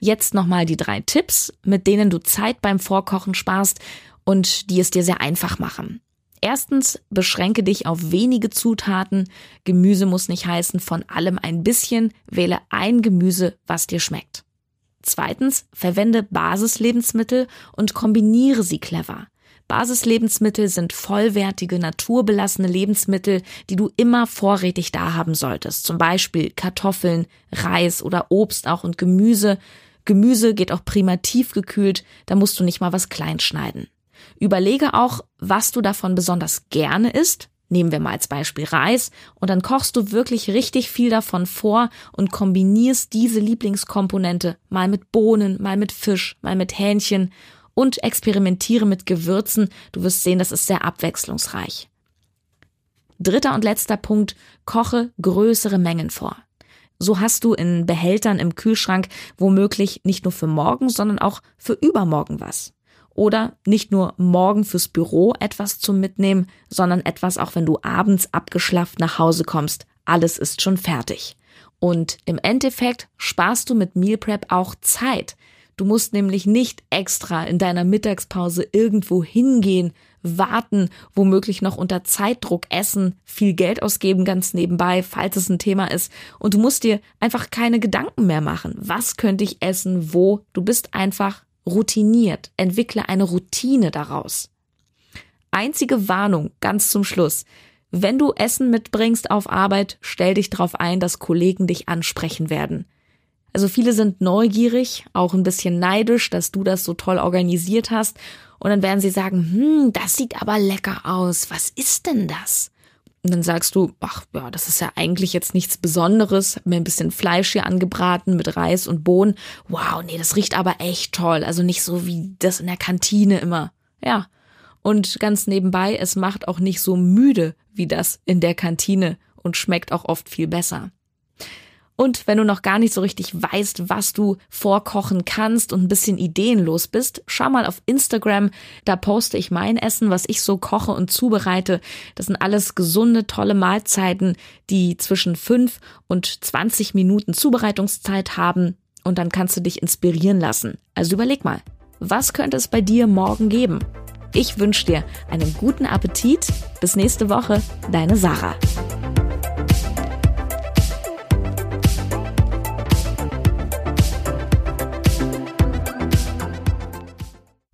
Jetzt 0.00 0.34
nochmal 0.34 0.66
die 0.66 0.76
drei 0.76 0.98
Tipps, 1.00 1.52
mit 1.64 1.86
denen 1.86 2.10
du 2.10 2.18
Zeit 2.18 2.60
beim 2.60 2.80
Vorkochen 2.80 3.34
sparst 3.34 3.78
und 4.24 4.68
die 4.68 4.80
es 4.80 4.90
dir 4.90 5.04
sehr 5.04 5.20
einfach 5.20 5.60
machen. 5.60 6.00
Erstens, 6.44 7.00
beschränke 7.08 7.62
dich 7.62 7.86
auf 7.86 8.10
wenige 8.10 8.50
Zutaten. 8.50 9.30
Gemüse 9.64 10.04
muss 10.04 10.28
nicht 10.28 10.44
heißen 10.44 10.78
von 10.78 11.02
allem 11.08 11.38
ein 11.38 11.64
bisschen. 11.64 12.12
Wähle 12.30 12.58
ein 12.68 13.00
Gemüse, 13.00 13.56
was 13.66 13.86
dir 13.86 13.98
schmeckt. 13.98 14.44
Zweitens, 15.00 15.64
verwende 15.72 16.22
Basislebensmittel 16.22 17.46
und 17.74 17.94
kombiniere 17.94 18.62
sie 18.62 18.78
clever. 18.78 19.26
Basislebensmittel 19.68 20.68
sind 20.68 20.92
vollwertige, 20.92 21.78
naturbelassene 21.78 22.68
Lebensmittel, 22.68 23.40
die 23.70 23.76
du 23.76 23.90
immer 23.96 24.26
vorrätig 24.26 24.92
da 24.92 25.14
haben 25.14 25.34
solltest. 25.34 25.86
Zum 25.86 25.96
Beispiel 25.96 26.50
Kartoffeln, 26.50 27.26
Reis 27.52 28.02
oder 28.02 28.26
Obst 28.28 28.68
auch 28.68 28.84
und 28.84 28.98
Gemüse. 28.98 29.56
Gemüse 30.04 30.52
geht 30.52 30.72
auch 30.72 30.84
prima 30.84 31.16
tiefgekühlt, 31.16 32.04
da 32.26 32.34
musst 32.34 32.60
du 32.60 32.64
nicht 32.64 32.82
mal 32.82 32.92
was 32.92 33.08
klein 33.08 33.40
schneiden. 33.40 33.88
Überlege 34.38 34.94
auch, 34.94 35.20
was 35.38 35.70
du 35.70 35.80
davon 35.80 36.14
besonders 36.14 36.68
gerne 36.70 37.10
isst. 37.10 37.48
Nehmen 37.68 37.92
wir 37.92 38.00
mal 38.00 38.12
als 38.12 38.28
Beispiel 38.28 38.64
Reis 38.64 39.10
und 39.36 39.48
dann 39.48 39.62
kochst 39.62 39.96
du 39.96 40.12
wirklich 40.12 40.50
richtig 40.50 40.90
viel 40.90 41.08
davon 41.08 41.46
vor 41.46 41.88
und 42.12 42.30
kombinierst 42.30 43.12
diese 43.12 43.40
Lieblingskomponente 43.40 44.58
mal 44.68 44.86
mit 44.86 45.10
Bohnen, 45.12 45.60
mal 45.62 45.76
mit 45.76 45.90
Fisch, 45.90 46.36
mal 46.42 46.56
mit 46.56 46.78
Hähnchen 46.78 47.32
und 47.72 48.02
experimentiere 48.04 48.86
mit 48.86 49.06
Gewürzen. 49.06 49.70
Du 49.92 50.02
wirst 50.02 50.22
sehen, 50.22 50.38
das 50.38 50.52
ist 50.52 50.66
sehr 50.66 50.84
abwechslungsreich. 50.84 51.88
Dritter 53.18 53.54
und 53.54 53.64
letzter 53.64 53.96
Punkt, 53.96 54.36
koche 54.66 55.12
größere 55.20 55.78
Mengen 55.78 56.10
vor. 56.10 56.36
So 56.98 57.18
hast 57.18 57.44
du 57.44 57.54
in 57.54 57.86
Behältern 57.86 58.38
im 58.38 58.54
Kühlschrank 58.54 59.08
womöglich 59.36 60.02
nicht 60.04 60.24
nur 60.24 60.32
für 60.32 60.46
morgen, 60.46 60.90
sondern 60.90 61.18
auch 61.18 61.40
für 61.56 61.72
übermorgen 61.72 62.40
was. 62.40 62.73
Oder 63.14 63.56
nicht 63.64 63.90
nur 63.92 64.14
morgen 64.16 64.64
fürs 64.64 64.88
Büro 64.88 65.34
etwas 65.38 65.78
zum 65.78 66.00
Mitnehmen, 66.00 66.48
sondern 66.68 67.00
etwas 67.00 67.38
auch 67.38 67.54
wenn 67.54 67.66
du 67.66 67.78
abends 67.82 68.32
abgeschlafft 68.32 68.98
nach 68.98 69.18
Hause 69.18 69.44
kommst. 69.44 69.86
Alles 70.04 70.38
ist 70.38 70.60
schon 70.60 70.76
fertig. 70.76 71.36
Und 71.78 72.18
im 72.24 72.38
Endeffekt 72.38 73.08
sparst 73.16 73.70
du 73.70 73.74
mit 73.74 73.96
Meal 73.96 74.18
Prep 74.18 74.46
auch 74.50 74.74
Zeit. 74.80 75.36
Du 75.76 75.84
musst 75.84 76.12
nämlich 76.12 76.46
nicht 76.46 76.82
extra 76.90 77.44
in 77.44 77.58
deiner 77.58 77.84
Mittagspause 77.84 78.66
irgendwo 78.70 79.24
hingehen, 79.24 79.92
warten, 80.22 80.88
womöglich 81.14 81.62
noch 81.62 81.76
unter 81.76 82.04
Zeitdruck 82.04 82.66
essen, 82.70 83.16
viel 83.24 83.54
Geld 83.54 83.82
ausgeben 83.82 84.24
ganz 84.24 84.54
nebenbei, 84.54 85.02
falls 85.02 85.36
es 85.36 85.48
ein 85.48 85.58
Thema 85.58 85.90
ist. 85.90 86.10
Und 86.38 86.54
du 86.54 86.58
musst 86.58 86.84
dir 86.84 87.00
einfach 87.20 87.50
keine 87.50 87.80
Gedanken 87.80 88.26
mehr 88.26 88.40
machen. 88.40 88.74
Was 88.78 89.16
könnte 89.16 89.44
ich 89.44 89.60
essen? 89.62 90.14
Wo? 90.14 90.40
Du 90.52 90.62
bist 90.62 90.94
einfach 90.94 91.43
routiniert. 91.66 92.50
Entwickle 92.56 93.08
eine 93.08 93.24
Routine 93.24 93.90
daraus. 93.90 94.50
Einzige 95.50 96.08
Warnung 96.08 96.50
ganz 96.60 96.90
zum 96.90 97.04
Schluss. 97.04 97.44
Wenn 97.90 98.18
du 98.18 98.32
Essen 98.32 98.70
mitbringst 98.70 99.30
auf 99.30 99.48
Arbeit, 99.48 99.98
stell 100.00 100.34
dich 100.34 100.50
darauf 100.50 100.74
ein, 100.74 100.98
dass 100.98 101.20
Kollegen 101.20 101.68
dich 101.68 101.88
ansprechen 101.88 102.50
werden. 102.50 102.86
Also 103.52 103.68
viele 103.68 103.92
sind 103.92 104.20
neugierig, 104.20 105.04
auch 105.12 105.32
ein 105.32 105.44
bisschen 105.44 105.78
neidisch, 105.78 106.28
dass 106.28 106.50
du 106.50 106.64
das 106.64 106.82
so 106.82 106.94
toll 106.94 107.18
organisiert 107.18 107.92
hast. 107.92 108.18
Und 108.58 108.70
dann 108.70 108.82
werden 108.82 109.00
sie 109.00 109.10
sagen, 109.10 109.48
hm, 109.52 109.92
das 109.92 110.16
sieht 110.16 110.42
aber 110.42 110.58
lecker 110.58 111.02
aus. 111.04 111.50
Was 111.50 111.70
ist 111.70 112.06
denn 112.06 112.26
das? 112.26 112.72
Und 113.24 113.32
dann 113.32 113.42
sagst 113.42 113.74
du, 113.74 113.90
ach 114.00 114.26
ja, 114.34 114.50
das 114.50 114.68
ist 114.68 114.82
ja 114.82 114.92
eigentlich 114.96 115.32
jetzt 115.32 115.54
nichts 115.54 115.78
Besonderes. 115.78 116.56
Hab 116.56 116.66
mir 116.66 116.76
ein 116.76 116.84
bisschen 116.84 117.10
Fleisch 117.10 117.52
hier 117.52 117.64
angebraten 117.64 118.36
mit 118.36 118.54
Reis 118.54 118.86
und 118.86 119.02
Bohnen. 119.02 119.34
Wow, 119.66 120.02
nee, 120.04 120.18
das 120.18 120.36
riecht 120.36 120.56
aber 120.56 120.76
echt 120.78 121.14
toll. 121.14 121.42
Also 121.42 121.62
nicht 121.62 121.82
so 121.82 122.04
wie 122.06 122.36
das 122.38 122.60
in 122.60 122.66
der 122.66 122.76
Kantine 122.76 123.38
immer. 123.38 123.72
Ja. 124.04 124.26
Und 124.82 125.18
ganz 125.20 125.46
nebenbei, 125.46 125.96
es 125.96 126.16
macht 126.16 126.46
auch 126.46 126.60
nicht 126.60 126.82
so 126.82 126.96
müde 126.96 127.54
wie 127.72 127.86
das 127.86 128.20
in 128.26 128.40
der 128.40 128.54
Kantine 128.54 129.16
und 129.36 129.56
schmeckt 129.56 129.90
auch 129.90 130.04
oft 130.04 130.28
viel 130.28 130.46
besser. 130.46 130.90
Und 131.96 132.26
wenn 132.26 132.38
du 132.38 132.44
noch 132.44 132.62
gar 132.62 132.78
nicht 132.78 132.92
so 132.92 133.00
richtig 133.00 133.40
weißt, 133.40 133.88
was 133.88 134.12
du 134.12 134.36
vorkochen 134.48 135.24
kannst 135.24 135.72
und 135.72 135.82
ein 135.82 135.88
bisschen 135.88 136.18
ideenlos 136.18 136.88
bist, 136.88 137.22
schau 137.26 137.50
mal 137.50 137.66
auf 137.66 137.82
Instagram. 137.86 138.50
Da 138.84 138.96
poste 138.96 139.38
ich 139.38 139.50
mein 139.50 139.76
Essen, 139.76 140.10
was 140.10 140.24
ich 140.26 140.42
so 140.42 140.58
koche 140.58 140.90
und 140.90 141.12
zubereite. 141.12 141.80
Das 142.16 142.26
sind 142.26 142.36
alles 142.36 142.74
gesunde, 142.74 143.26
tolle 143.26 143.54
Mahlzeiten, 143.54 144.36
die 144.70 144.96
zwischen 144.96 145.36
fünf 145.36 145.78
und 146.08 146.44
20 146.44 146.94
Minuten 146.94 147.32
Zubereitungszeit 147.32 148.36
haben. 148.36 148.76
Und 149.04 149.18
dann 149.18 149.28
kannst 149.28 149.56
du 149.56 149.60
dich 149.60 149.80
inspirieren 149.80 150.40
lassen. 150.40 150.78
Also 150.94 151.14
überleg 151.14 151.44
mal, 151.44 151.60
was 152.00 152.32
könnte 152.32 152.56
es 152.56 152.68
bei 152.68 152.80
dir 152.80 153.06
morgen 153.06 153.48
geben? 153.48 153.78
Ich 154.32 154.58
wünsche 154.58 154.86
dir 154.86 155.04
einen 155.30 155.54
guten 155.54 155.86
Appetit. 155.86 156.48
Bis 156.80 156.96
nächste 156.96 157.30
Woche, 157.30 157.62
deine 157.92 158.16
Sarah. 158.16 158.56